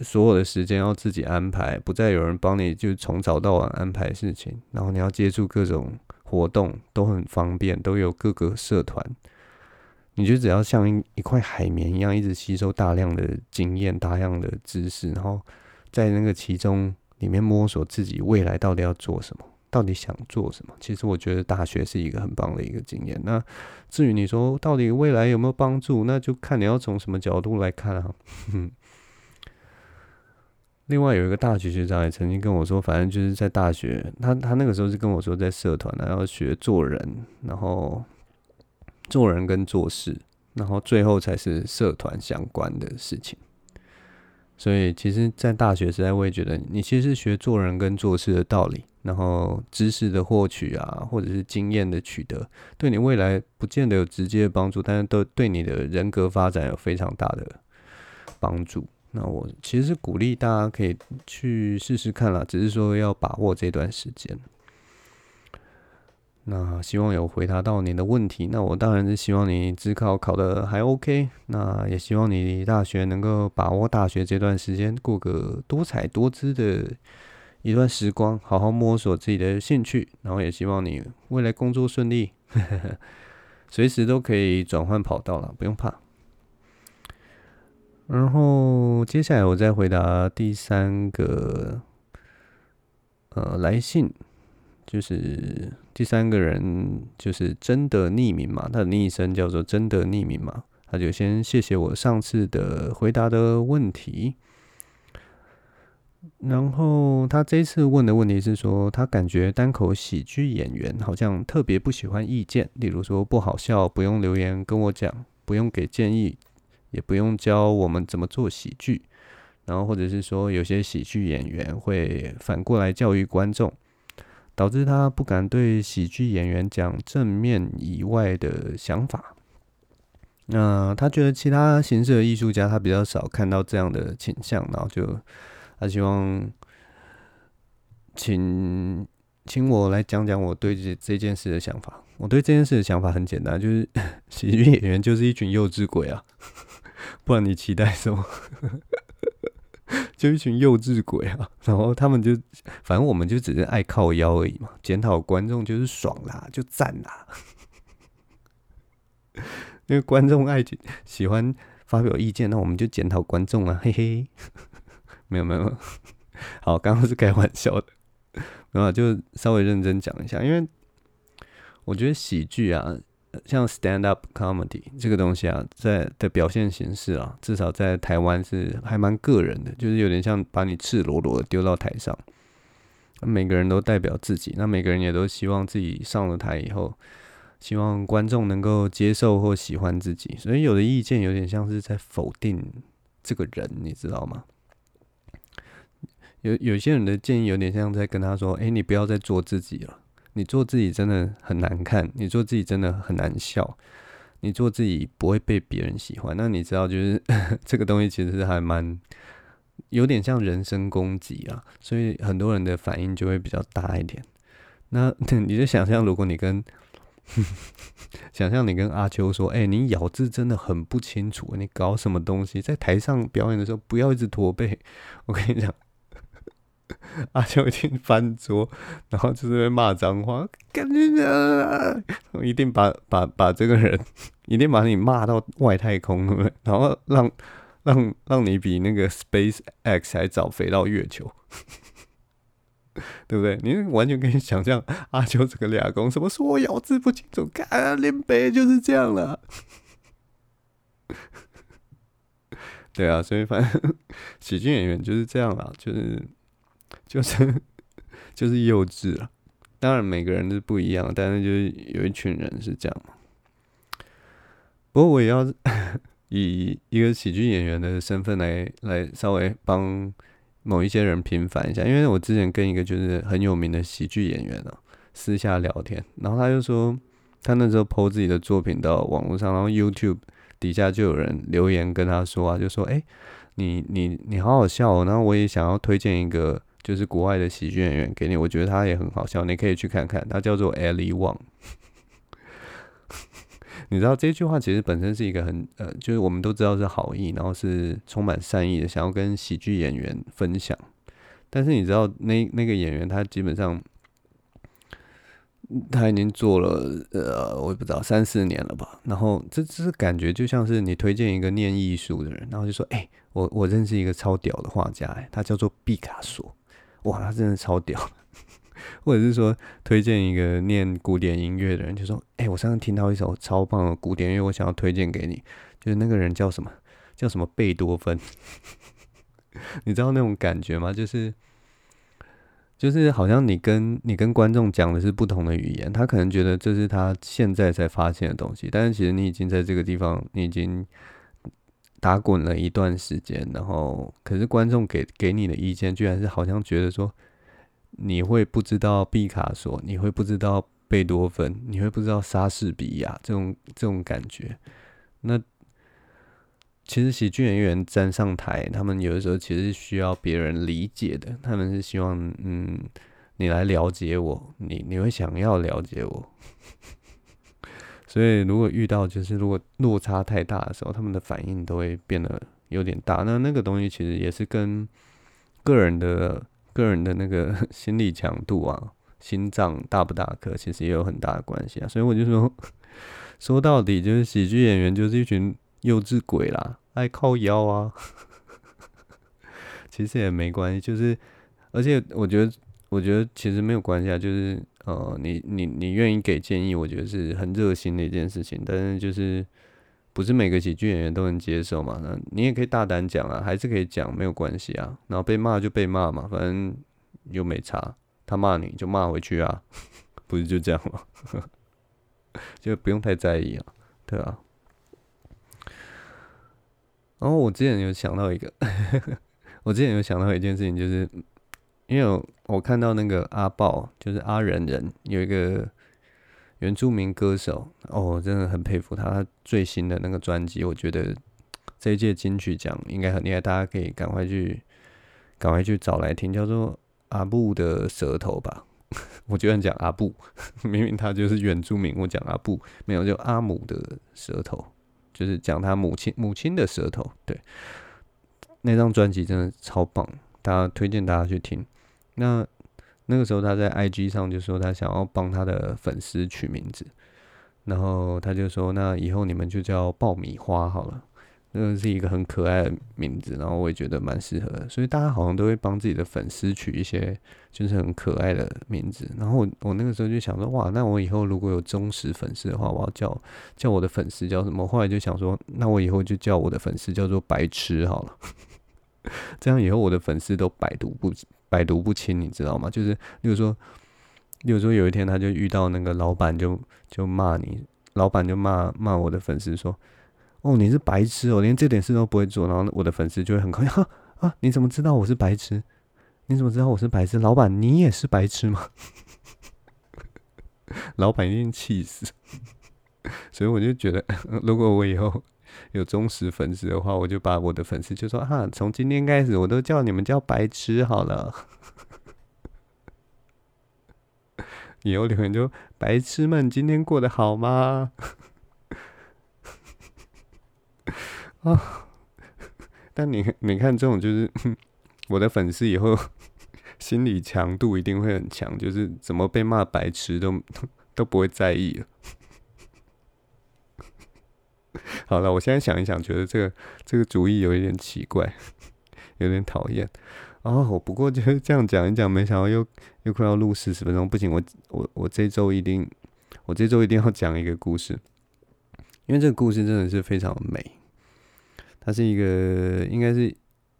[0.00, 5.98] 所有的时间要自己安排，不再有人帮你就从早到晚安排事情，然后你要接触各种。
[6.28, 9.00] 活动都很方便，都有各个社团。
[10.14, 15.40] 你就只要像一一块海绵一样，一直吸收大量的经验、大量的知识，然后
[15.92, 20.74] 在那个其中里面摸索自己未来到底要做什么，到底想做什么。
[20.80, 23.20] 其实我觉得大学是一个很棒的一个经验。
[23.24, 23.42] 那
[23.88, 28.14] 至于你说到底未来有没有帮助，那就看你要从什么角度来看啊。
[30.86, 38.04] 另外有一个大学学长也曾经跟我说，反正就是在大学，他他那个时候是跟我说在社团，然后学做人，然后
[39.08, 40.16] 做人跟做事，
[40.54, 43.36] 然后最后才是社团相关的事情。
[44.58, 57.60] 所以其实，在大学时代，我也觉得你其实是学做人跟做事的道理，然后知识的获取啊，或者是经验的取得，对你未来不见得有直接的帮助，但是都对你的人格发展有非常大的
[58.40, 58.86] 帮助。
[59.12, 64.38] 那我其实是鼓励大家可以去试试看啦，只是说要把握这段时间。
[66.48, 68.48] 那希望有回答到您的问题。
[68.52, 71.28] 那我当然是希望你自考考的还 OK。
[71.46, 76.88] 那也希望你大学能够把握大学这段时间，过个多彩多姿的
[77.62, 80.08] 一段时光，好好摸索自己的兴趣。
[80.22, 82.30] 然后也希望你未来工作顺利，
[83.68, 85.92] 随时都可以转换跑道了，不用怕。
[88.06, 91.82] 然后接下来我再回答第三个
[93.30, 94.14] 呃来信，
[94.86, 104.36] 就是第三个人就是真的匿名嘛，他的昵称叫做真的匿名嘛，他就先谢谢我上次的回答的问题。
[106.38, 116.38] 然后他这次问的问题是说，他感觉单口喜剧演员好像特别不喜欢意见，例如说不好笑不用留言跟我讲，不用给建议。
[116.92, 119.02] 也不用教我们怎么做喜剧，
[119.66, 123.70] 然后或者是说有些喜剧演员会反过来教育观众，
[124.56, 129.36] 导致他不敢对喜剧演员讲正面以外的想法。
[130.46, 135.20] 那他觉得其他形式的艺术家他比较少看到这样的倾向，然后就
[135.78, 136.50] 他希望
[138.14, 139.06] 请
[139.44, 142.02] 请我来讲讲我对这这件事的想法。
[142.16, 143.86] 我对这件事的想法很简单，就是
[144.30, 146.24] 喜剧演员就是一群幼稚鬼啊。
[147.24, 148.24] 不然你期待什么？
[150.16, 151.48] 就一群幼稚鬼啊！
[151.64, 152.36] 然后他们就，
[152.82, 154.70] 反正我们就只是爱靠腰而已嘛。
[154.82, 157.26] 检讨观众就是爽啦，就赞啦。
[159.86, 160.64] 因为观众爱
[161.04, 161.54] 喜欢
[161.86, 164.26] 发表意见，那我们就检讨观众啊，嘿嘿。
[165.28, 165.76] 没有没有，
[166.62, 167.86] 好，刚刚是开玩笑的，
[168.72, 170.66] 没有，就稍微认真讲一下，因为
[171.84, 172.96] 我觉得喜剧啊。
[173.44, 182.16] 像 stand up comedy 这个东西啊，在的表现形式啊，至少在台湾是还蛮个人的，就是有点像把你赤裸裸的丢到台上，
[183.22, 186.94] 每个人都代表自己，那每个人也都希望自己上了台以后，
[187.60, 192.62] 希望观众能够接受或喜欢自己，所以有的意见有点像是在否定
[193.22, 194.44] 这个人，你知道吗？
[196.42, 199.98] 有有些人的建议有点像在跟他说：“哎，你不要再做自己了。”
[200.36, 203.78] 你做自己真的很难看，你做自己真的很难笑，
[204.40, 206.36] 你做自己不会被别人喜欢。
[206.36, 207.22] 那你知道，就是
[207.64, 209.00] 这个东西其实还蛮
[209.88, 214.22] 有点像人身攻击啊，所以很多人的反应就会比较大一点。
[214.90, 215.10] 那
[215.46, 216.62] 你就想象，如果你跟
[218.30, 222.60] 想象你跟阿秋说：“哎、你咬字真的很不清楚，你搞什么东西？
[222.60, 224.78] 在台上表演的时候不要一直驼背。”
[225.24, 225.74] 我跟你讲。
[227.32, 228.68] 阿秋一定翻桌，
[229.08, 231.96] 然后就是会骂脏话，感觉啊，
[232.32, 233.98] 我一定把把把这个人，
[234.46, 236.52] 一定把你骂到外太空，对不对？
[236.64, 237.30] 然后让
[237.84, 241.32] 让让你比那个 Space X 还早飞到月球，
[243.26, 243.58] 对不对？
[243.62, 249.40] 你完全可以想象阿秋这个俩公什么说我咬字不清楚，看林北就是这样了。
[252.92, 253.94] 对啊，所以反正
[254.40, 256.28] 喜剧演员就是这样啦，就是。
[257.06, 257.54] 就是
[258.34, 259.30] 就是幼稚了，
[259.78, 263.14] 当然每个人都不一样，但是就是有一群人是这样嘛。
[264.92, 265.46] 不过我也要
[266.28, 270.12] 以一个喜剧演员的身份来来稍微帮
[270.62, 274.74] 某一些人平反一下，因为我之前跟一个就是很有名的喜剧演员啊
[275.14, 276.98] 私下聊天，然后他就说
[277.42, 280.18] 他那时候 po 自己的作品到网络上，然后 YouTube
[280.58, 283.00] 底下就有人留言跟他说啊，就说哎、
[283.54, 291.36] 你你你好好笑哦，然后我也想要推荐一个就是国外的喜剧演员给你，我觉得他也很好笑，你可以去看看，他叫做 Ali Wong。
[293.90, 300.78] 你知道这句话其实本身是一个很呃，就是我们都知道是好意，然后是充满善意的，想要跟喜剧演员分享。
[301.50, 303.82] 但是你知道那那个演员他基本上
[305.90, 309.00] 他已经做了呃，我也不知道三四年了吧。
[309.02, 316.55] 然后这这是感觉就像是你推荐一个念艺术的人，然后就说：“哎，我我认识一个超屌的画家，哎，他叫做毕卡索，
[317.06, 317.98] 哇，他真的超屌。”
[319.02, 325.42] 或者是说推荐一个念古典音乐的人，就说：“哎、我上次听到一首超棒的古典音乐，我想要推荐给你。
[325.80, 326.70] 就是那个人叫什么？
[327.16, 328.18] 叫什么贝多芬？
[329.84, 330.92] 你知道那种感觉吗？
[330.92, 331.32] 就是
[332.76, 340.86] 就是好像你跟你跟观众讲的是不同的语言，他可能觉得这是他现在才发现的东西，但是其实你已经在这个地方，你已经
[342.06, 347.12] 打滚了一段时间，然后可是观众给给你的意见，居然是好像觉得说。”
[347.98, 354.58] 你会不知道毕卡索，你会不知道贝多芬，你会不知道莎士比亚这种这种感觉。
[355.22, 355.40] 那
[356.84, 362.78] 其实喜剧演员站上台，他们有的时候其实是需要别人理解的，他们是希望嗯
[363.38, 366.30] 你来了解我，你你会想要了解我。
[368.16, 372.40] 所以如果遇到就是如果落差太大的时候，他们的反应都会变得
[372.70, 373.16] 有点大。
[373.24, 374.88] 那那个东西其实也是跟
[375.62, 376.42] 个人的。
[376.72, 381.88] 个人的那个 心理强度啊，心脏大不大颗，其实也有很大的关系啊。
[381.88, 382.52] 所以我就说，
[383.40, 387.90] 说到底就是喜剧演员就是一群幼稚鬼啦，爱靠腰啊。
[389.88, 391.16] 其实也没关系，就是
[391.70, 392.52] 而且我觉得，
[392.90, 394.18] 我觉得其实没有关系啊。
[394.18, 398.60] 就是呃，你你你愿意给建议，我觉得是很热心的一件事情。
[398.66, 399.46] 但是就是。
[400.16, 402.00] 不是每个喜剧演员都能接受嘛？
[402.02, 404.96] 那你也可以大胆讲啊，还是可以讲，没有关系啊。
[405.08, 406.74] 然后被骂就被骂嘛，反正
[407.32, 407.94] 又没差。
[408.24, 409.62] 他骂你就骂回去啊，
[410.26, 411.44] 不是就这样吗？
[412.60, 413.66] 就不用太在意啊，
[414.06, 414.38] 对啊。
[417.18, 418.50] 然后我之前有想到一个，
[419.64, 421.06] 我之前有想到一件事情，就是
[421.86, 425.68] 因为我，看到那个阿豹，就是阿人人有一个。
[426.60, 429.10] 原住民歌手哦，真的很佩服他。
[429.10, 431.14] 他最新的那个专辑，我觉得
[431.78, 434.62] 这一届金曲奖应该很厉害，大家可以赶快去
[435.38, 436.78] 赶快去找来听，叫做
[437.10, 438.64] 阿布的舌头吧。
[439.28, 440.14] 我居然讲阿布，
[440.64, 444.64] 明明他就是原住民，我讲阿布没有，就阿姆的舌头，
[445.12, 447.04] 就是讲他母亲母亲的舌头。
[447.26, 447.38] 对，
[448.62, 450.08] 那张专辑真的超棒，
[450.40, 451.66] 大家推荐大家去听。
[452.16, 452.46] 那。
[453.08, 456.84] 那个时候他在 IG 上就说他想要帮他的粉丝取名字，
[457.62, 461.04] 然后他就说，那以后你们就叫爆米花好了，
[461.52, 467.16] 那个是一个很可爱的名字，然后我也觉得蛮适合的，所以大家好像都会帮自己的粉丝取一些
[467.52, 469.08] 就是很可爱的名字。
[469.16, 473.22] 然后我我那个时候就想说，哇，那我以后如果有忠实粉丝的话，我要叫
[473.54, 474.66] 叫我的粉丝叫什么？
[474.66, 478.16] 后来就想说，那我以后就叫我的粉丝叫做白痴好了，
[479.38, 481.12] 这样以后我的粉丝都百毒不
[481.48, 482.68] 百毒不侵，你知道吗？
[482.70, 482.90] 就是，
[483.22, 483.56] 例如说，
[484.42, 489.78] 例如说，有一天他就遇到那个老板，就就骂你，老板就骂骂我的粉丝说
[490.42, 493.84] ：“哦，你是白痴哦，连这点事都不会做。”然后我的粉丝就会很高兴
[494.20, 495.62] 啊，你怎么知道我是白痴？
[496.26, 497.18] 你怎么知道我是白痴？
[497.18, 498.68] 老板，你也是白痴吗？
[500.96, 502.06] 老板一定气死。
[503.30, 504.04] 所以我就觉得，
[504.42, 505.22] 如果我以后。
[505.72, 511.34] 有忠实粉丝的话，我就把我的粉丝就说哈，从今天开始我都叫你们叫白痴好了。
[514.82, 517.92] 以后留言就白痴们今天过得好吗？
[521.42, 521.88] 啊！
[522.94, 524.30] 但你你看这种就是
[525.08, 525.98] 我的粉丝以后
[526.78, 530.40] 心理强度一定会很强，就是怎么被骂白痴都
[530.94, 531.86] 都不会在意了。
[535.06, 536.52] 好了，我现在想一想，觉得这个
[536.84, 538.34] 这个主意有一点奇怪，
[539.18, 539.88] 有点讨厌。
[540.42, 542.64] 哦，不过就是这样讲一讲，没想到又
[543.02, 545.88] 又快要录四十分钟，不行，我我我这周一定，
[546.44, 547.98] 我这周一定要讲一个故事，
[549.06, 550.72] 因为这个故事真的是非常美。
[551.80, 553.34] 它是一个应该是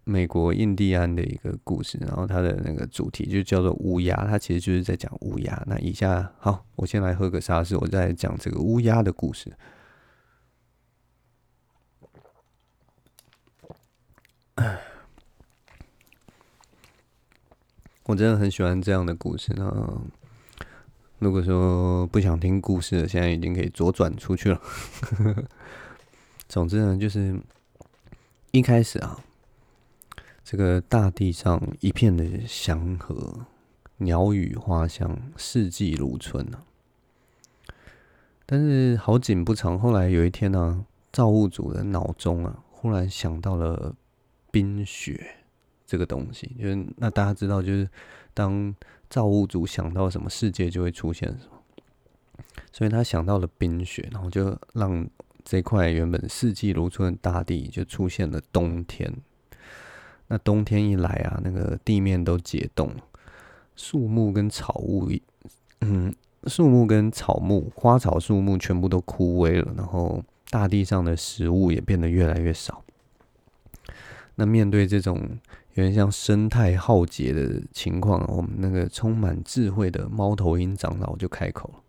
[0.05, 5.62] 美国印第安的一个故事，然后它的那个主题就叫做乌鸦，它其实就是在讲乌鸦。
[5.66, 9.53] 那以下好，我先来喝个沙士，我再讲这个乌鸦的故事。
[18.04, 20.00] 我真的很喜欢这样的故事呢。
[21.18, 24.61] 如果说不想听故事了，现在已经可以左转出去了。
[26.48, 27.40] 总之呢，就是
[28.52, 29.18] 一开始啊，
[30.44, 33.46] 这个大地上一片的祥和，
[33.96, 36.62] 鸟语花香，四季如春啊。
[38.44, 43.96] 但是好景不长，后来有一天呢、啊，造物主的脑中啊，忽然想到了
[44.57, 45.36] 冰雪
[45.86, 47.86] 这个东西，就是那大家知道，就是
[48.32, 48.74] 当。
[49.09, 52.42] 造物主想到什么，世界就会出现什么，
[52.72, 55.09] 所以他想到了冰雪，然后就让
[55.44, 59.09] 这块原本四季如春的大地就出现了冬天。
[60.26, 62.90] 那冬天一来啊，那个地面都结冻，
[63.76, 65.09] 树木跟草木，
[65.82, 66.12] 嗯，
[66.48, 72.82] 树木跟草木、花草树木全部都枯萎了，然后大地上的食物也变得越来越少。
[74.37, 75.20] 那面对这种
[75.74, 81.82] 有点像生态浩劫的情况，我们那个充满智慧的猫头鹰长老就开口了。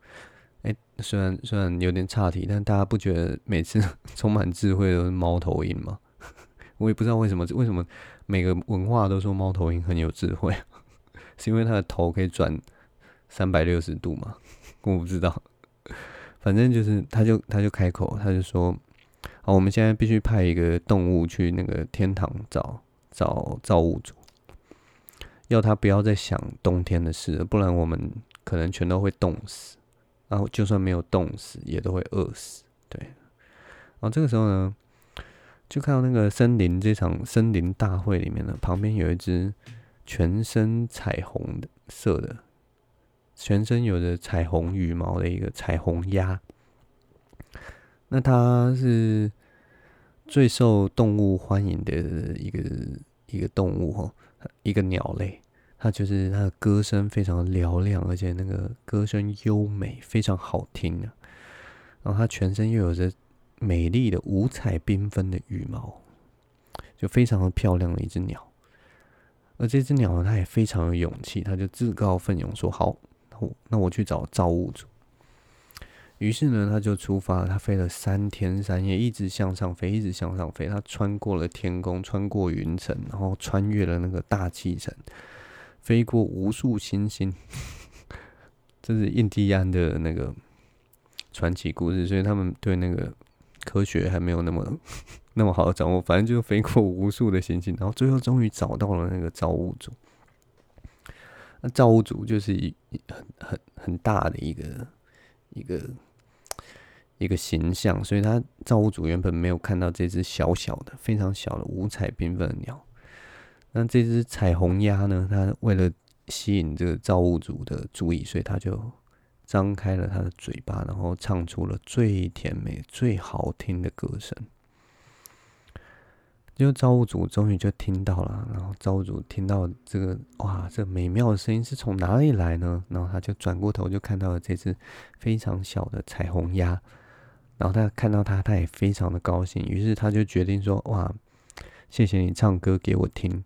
[0.63, 3.79] 哎，虽然虽然有点岔题，但大家不觉得每次
[4.15, 5.99] 充满智慧都是猫头鹰吗？
[6.77, 7.85] 我也不知道为什么，为什么
[8.25, 10.53] 每个文化都说猫头鹰很有智慧，
[11.37, 12.59] 是因为它的头可以转
[13.29, 14.35] 三百六十度吗？
[14.81, 15.41] 我不知道，
[16.39, 18.73] 反正就是他就他就开口，他就说：
[19.47, 22.83] 好，我们现在必须派一个动物去那个天堂找。
[23.09, 24.13] 找造物主，
[25.47, 28.11] 要他不要再想冬天的事，不然我们
[28.43, 29.77] 可能全都会冻死。
[30.27, 32.63] 然后就算没有冻死，也都会饿死。
[32.87, 33.01] 对。
[33.01, 34.75] 然后这个时候呢，
[35.67, 39.51] 就看到那个森林这场森林大会里面呢，旁边有一只
[40.05, 42.37] 全身彩虹的色的，
[43.33, 46.39] 全身有着彩虹羽毛的一个彩虹鸭。
[48.09, 49.31] 那它是。
[50.29, 51.93] 最受动物欢迎的
[52.37, 52.59] 一个
[53.27, 54.11] 一个动物哦，
[54.61, 55.39] 一个鸟类，
[55.77, 61.15] 它就是它的歌声非常嘹亮，而且那个歌声优美，非常好听啊。
[62.03, 63.09] 然后它全身又有着
[63.61, 66.01] 美丽的五彩缤纷的羽毛，
[66.97, 68.51] 就非常的漂亮的一只鸟。
[69.55, 72.97] 而这只鸟呢，它也非常有勇气，它就自告奋勇说：“好，
[73.69, 74.85] 那我去找造物主。”
[76.19, 80.65] 于是呢，他就出发，他飞了三天三夜，一直向上飞，一直向上飞。
[80.65, 84.91] 他穿过了天空，穿过云层，然后穿越了那个大气层，
[85.79, 87.31] 飞过无数星星。
[88.81, 90.33] 这是印第安的那个
[91.31, 93.13] 传奇故事，所以他们对那个
[93.63, 94.79] 科学还没有那么
[95.35, 96.01] 那么好的掌握。
[96.01, 99.91] 反正就飞过无数的星星，然后最后终于找到了那个造物主。
[101.61, 102.73] 那造物主就是一
[103.07, 104.87] 很很很大的一个
[105.51, 105.79] 一个。
[107.17, 112.85] 一个形象，所以他造物主原本没有看到这只小小的、非常小的、五彩缤纷的鸟。
[113.71, 115.27] 那这只彩虹鸭呢？
[115.29, 115.91] 它为了
[116.27, 118.79] 吸引这个造物主的注意，所以它就
[119.45, 124.35] 张开了它的嘴巴，然后唱出了最甜美、最好听的歌声。
[126.55, 132.83] 就造物主终于就听到了，然后造物主听到这个哇，这美妙的声音是从哪里来呢？
[132.89, 134.75] 然后他就转过头，就看到了这只
[135.19, 136.81] 非常小的彩虹鸭。
[137.57, 141.11] 然后他看到他，他也非常的高兴，于是他就决定说：“哇，
[141.89, 143.43] 谢谢你唱歌给我听，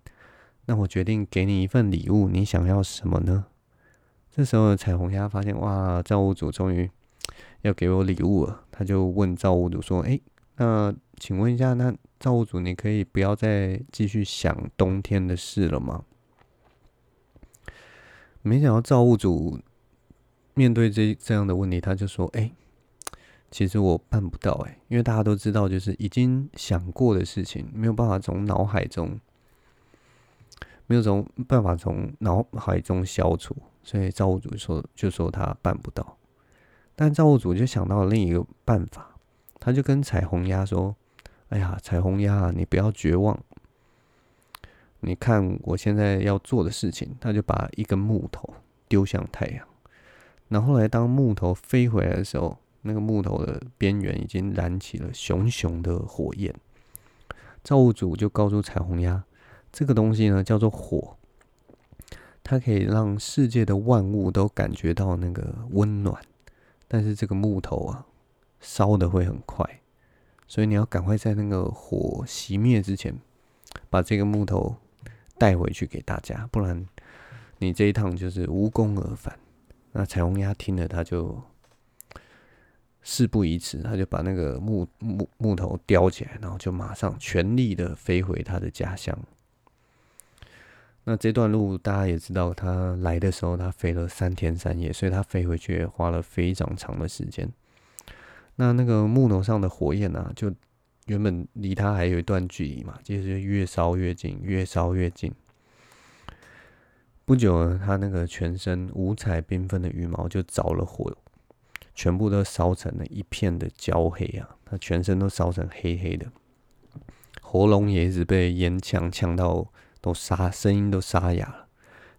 [0.66, 3.45] 那我决定给你一份礼物，你想要什么呢？”
[4.30, 6.91] 这时候彩虹鸭发现，哇，造物主终于
[7.62, 10.20] 要给我礼物了，他就问造物主说：“哎，
[10.57, 16.03] 那请问一下，那造物主，你可以不要再继续想冬天的事了吗？”
[18.41, 19.59] 没想到造物主
[20.53, 22.51] 面对这这样的问题，他就说：“哎。”
[23.52, 29.20] 其实我办不到哎，因为大家都知道，就是已经想过的事情，没有办法从脑海中，
[30.88, 36.18] 没有从办法从脑海中消除，所以造物主说就说他办不到。
[36.95, 39.16] 但造物主就想到了另一个办法，
[39.60, 40.95] 他就跟彩虹鸭说
[41.49, 43.38] ：“哎呀，彩虹鸭，你不要绝望，
[45.02, 48.54] 你看我现在要做的事情。”他就把一根木头
[48.88, 49.68] 丢向太阳，
[50.47, 52.58] 然后来当木头飞回来的时候。
[52.84, 56.54] 那个木头的边缘已经燃起了熊熊的火焰，
[57.64, 59.24] 造物主就告诉彩虹鸭，
[59.72, 61.16] 这个东西呢叫做火，
[62.44, 66.20] 它可以让世界的万物都感觉到那个温暖，
[66.88, 68.06] 但是这个木头啊
[68.60, 69.82] 烧得会很快，
[70.48, 73.16] 所以你要赶快在那个火熄灭之前，
[73.92, 74.76] 把这个木头
[75.38, 76.88] 带回去给大家，不然
[77.60, 79.38] 你这一趟就是无功而返。
[79.92, 81.44] 那彩虹鸭听了，他就。
[83.02, 89.18] 事不宜迟，他就把那个木木木头叼起来，然后就马上全力的飞回他的家乡。
[91.04, 97.52] 那这段路大家也知道，他来的时候他飞了三天三夜，所以他飞回去花了非常长的时间。
[98.56, 100.54] 那那个木头上的火焰啊，就
[101.08, 105.34] 原本离他还有一段距离嘛，接着越烧越近，越烧越近。
[107.26, 111.12] 不久呢，他那个全身五彩缤纷的羽毛就着了火。
[111.94, 114.56] 全部都烧成了一片的焦黑啊！
[114.66, 116.32] 他全身都烧成黑黑的，
[117.42, 119.68] 喉咙也一直被烟呛呛到
[120.00, 121.68] 都沙，声音都沙哑了。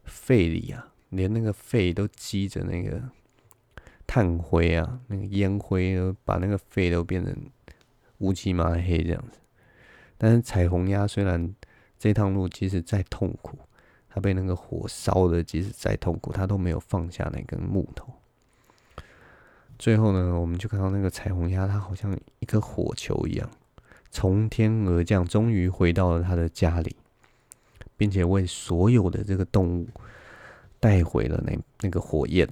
[0.05, 3.03] 肺里啊，连那个肺都积着那个
[4.07, 7.35] 炭灰啊，那个烟灰把那个肺都变成
[8.19, 9.39] 乌漆嘛黑这样子。
[10.19, 11.55] 但是彩虹鸭虽然
[11.99, 13.59] 这趟路即使再痛苦，
[14.09, 18.13] 它被那个火烧的即使再痛苦，它都没有放下那根木头。
[19.83, 23.51] 最后呢，我们就看到那个彩虹鸭，它好像一颗火球一样，
[24.13, 26.95] 从天而降，终于回到了它的家里，
[27.97, 29.89] 并且为所有的这个动物
[30.79, 32.49] 带回了那那个火焰。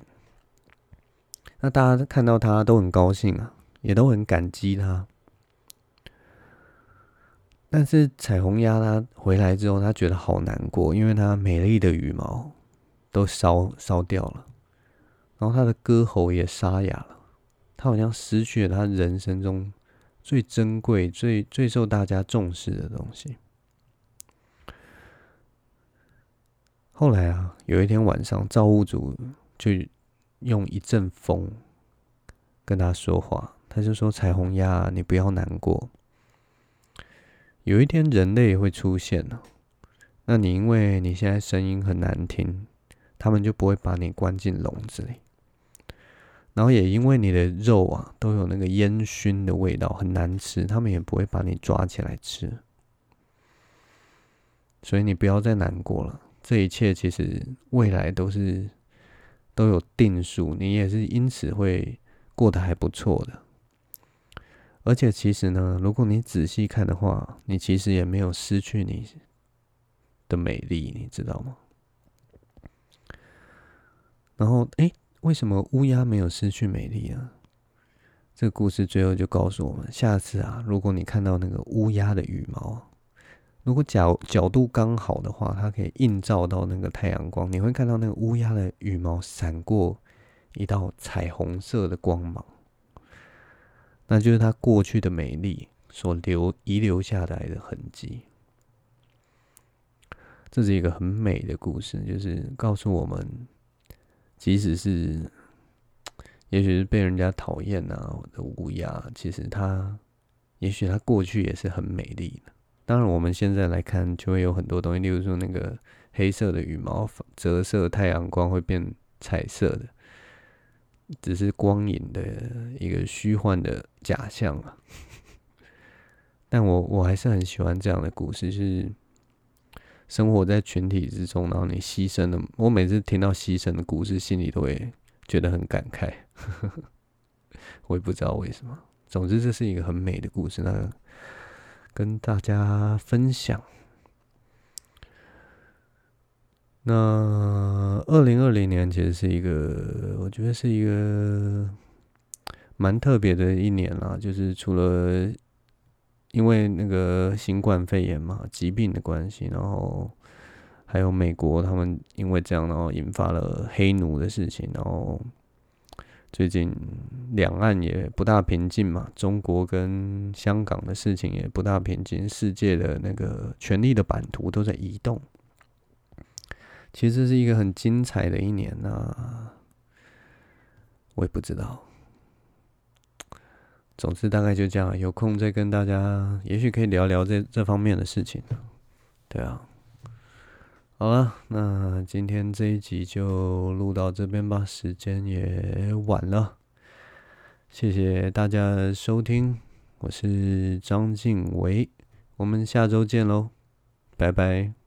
[1.60, 5.06] 那大家看到它都很高兴啊，也都很感激它。
[7.68, 12.50] 但是彩虹鸭它回来之后，它觉得好难过，因为它美丽的羽毛
[13.12, 14.46] 都烧烧掉了，
[15.38, 17.18] 然后它的歌喉也沙哑了。
[17.82, 19.72] 他好像失去了他人生中
[20.22, 23.38] 最珍贵、最最受大家重视的东西。
[26.92, 29.16] 后来啊，有一天晚上，造物主
[29.56, 29.70] 就
[30.40, 31.50] 用一阵风
[32.66, 35.88] 跟他说话，他就说：“彩虹鸭，你不要难过，
[37.62, 39.42] 有一天人类会出现了，
[40.26, 42.66] 那你因为你现在声音很难听，
[43.18, 45.14] 他们就不会把你关进笼子里。”
[46.60, 52.52] 然后也因为你的肉啊都有那个烟熏的味道，很难吃，他们也不会把你抓起来吃。
[54.82, 58.68] 所以你不要再难过了，这一切其实未来都是
[59.54, 61.98] 都有定数，你也是因此会
[62.34, 63.40] 过得还不错的。
[64.82, 69.08] 而且其实呢，如果你仔细看的话，你其实也没有失去你
[70.28, 71.56] 的美丽，你知道吗？
[74.36, 74.92] 然后诶。
[75.20, 77.32] 为什么乌鸦没有失去美丽啊？
[78.34, 82.90] 这个故事最后就告诉我们：下次啊，如果你看到那个乌鸦的羽毛，
[83.62, 90.00] 如果角角度刚好的话，它可以映照到那个太阳光，你会看到那个乌鸦的羽毛闪过
[90.54, 92.42] 一道彩虹色的光芒，
[94.06, 98.22] 那就是它过去的美丽所留遗留下来的痕迹。
[100.50, 103.46] 这是一个很美的故事，就是告诉我们。
[104.40, 105.30] 即使是，
[106.48, 109.98] 也许是被人家讨厌啊的乌鸦，其实它，
[110.60, 112.50] 也许它过去也是很美丽的。
[112.86, 115.78] 当然，我们现在来看，就会有很多东西，例如说那个
[116.12, 119.86] 黑色的羽毛折射太阳光会变彩色的，
[121.20, 122.22] 只是光影的
[122.78, 124.78] 一个虚幻的假象啊。
[126.48, 128.90] 但我我还是很喜欢这样的故事，是。
[130.10, 132.42] 生活在群体之中，然后你牺牲了。
[132.56, 134.92] 我每次听到牺牲的故事，心里都会
[135.28, 136.12] 觉得很感慨。
[137.86, 138.76] 我也不知道为什么。
[139.06, 140.90] 总之，这是一个很美的故事，那
[141.94, 143.62] 跟大家分享。
[146.82, 151.70] 那二零二零年其实是一个，我觉得是一个
[152.76, 155.32] 蛮特别的一年啦，就是除了。
[156.32, 160.10] 因为那个新冠肺炎嘛，疾病的关系，然后
[160.86, 165.20] 还有美国他们因为这样，然后引发了黑奴的事情，然后
[166.32, 166.72] 最近
[167.32, 175.20] 两岸也不大平静嘛，中国跟香港的事情也不大平静，世界的那个权力的版图都在移动。
[176.92, 179.54] 其实是一个很精彩的一年啊，
[181.14, 181.84] 我也不知道。
[184.00, 188.42] 总之大概就这样，有空再跟大家，也许可以聊聊这这方面的事情。
[189.28, 189.60] 对啊，
[190.96, 196.56] 好了，那今天这一集就录到这边吧，时间也晚了，
[197.68, 199.58] 谢谢大家收听，
[199.98, 201.86] 我是张静唯，
[202.38, 203.50] 我们下周见喽，
[204.16, 204.79] 拜拜。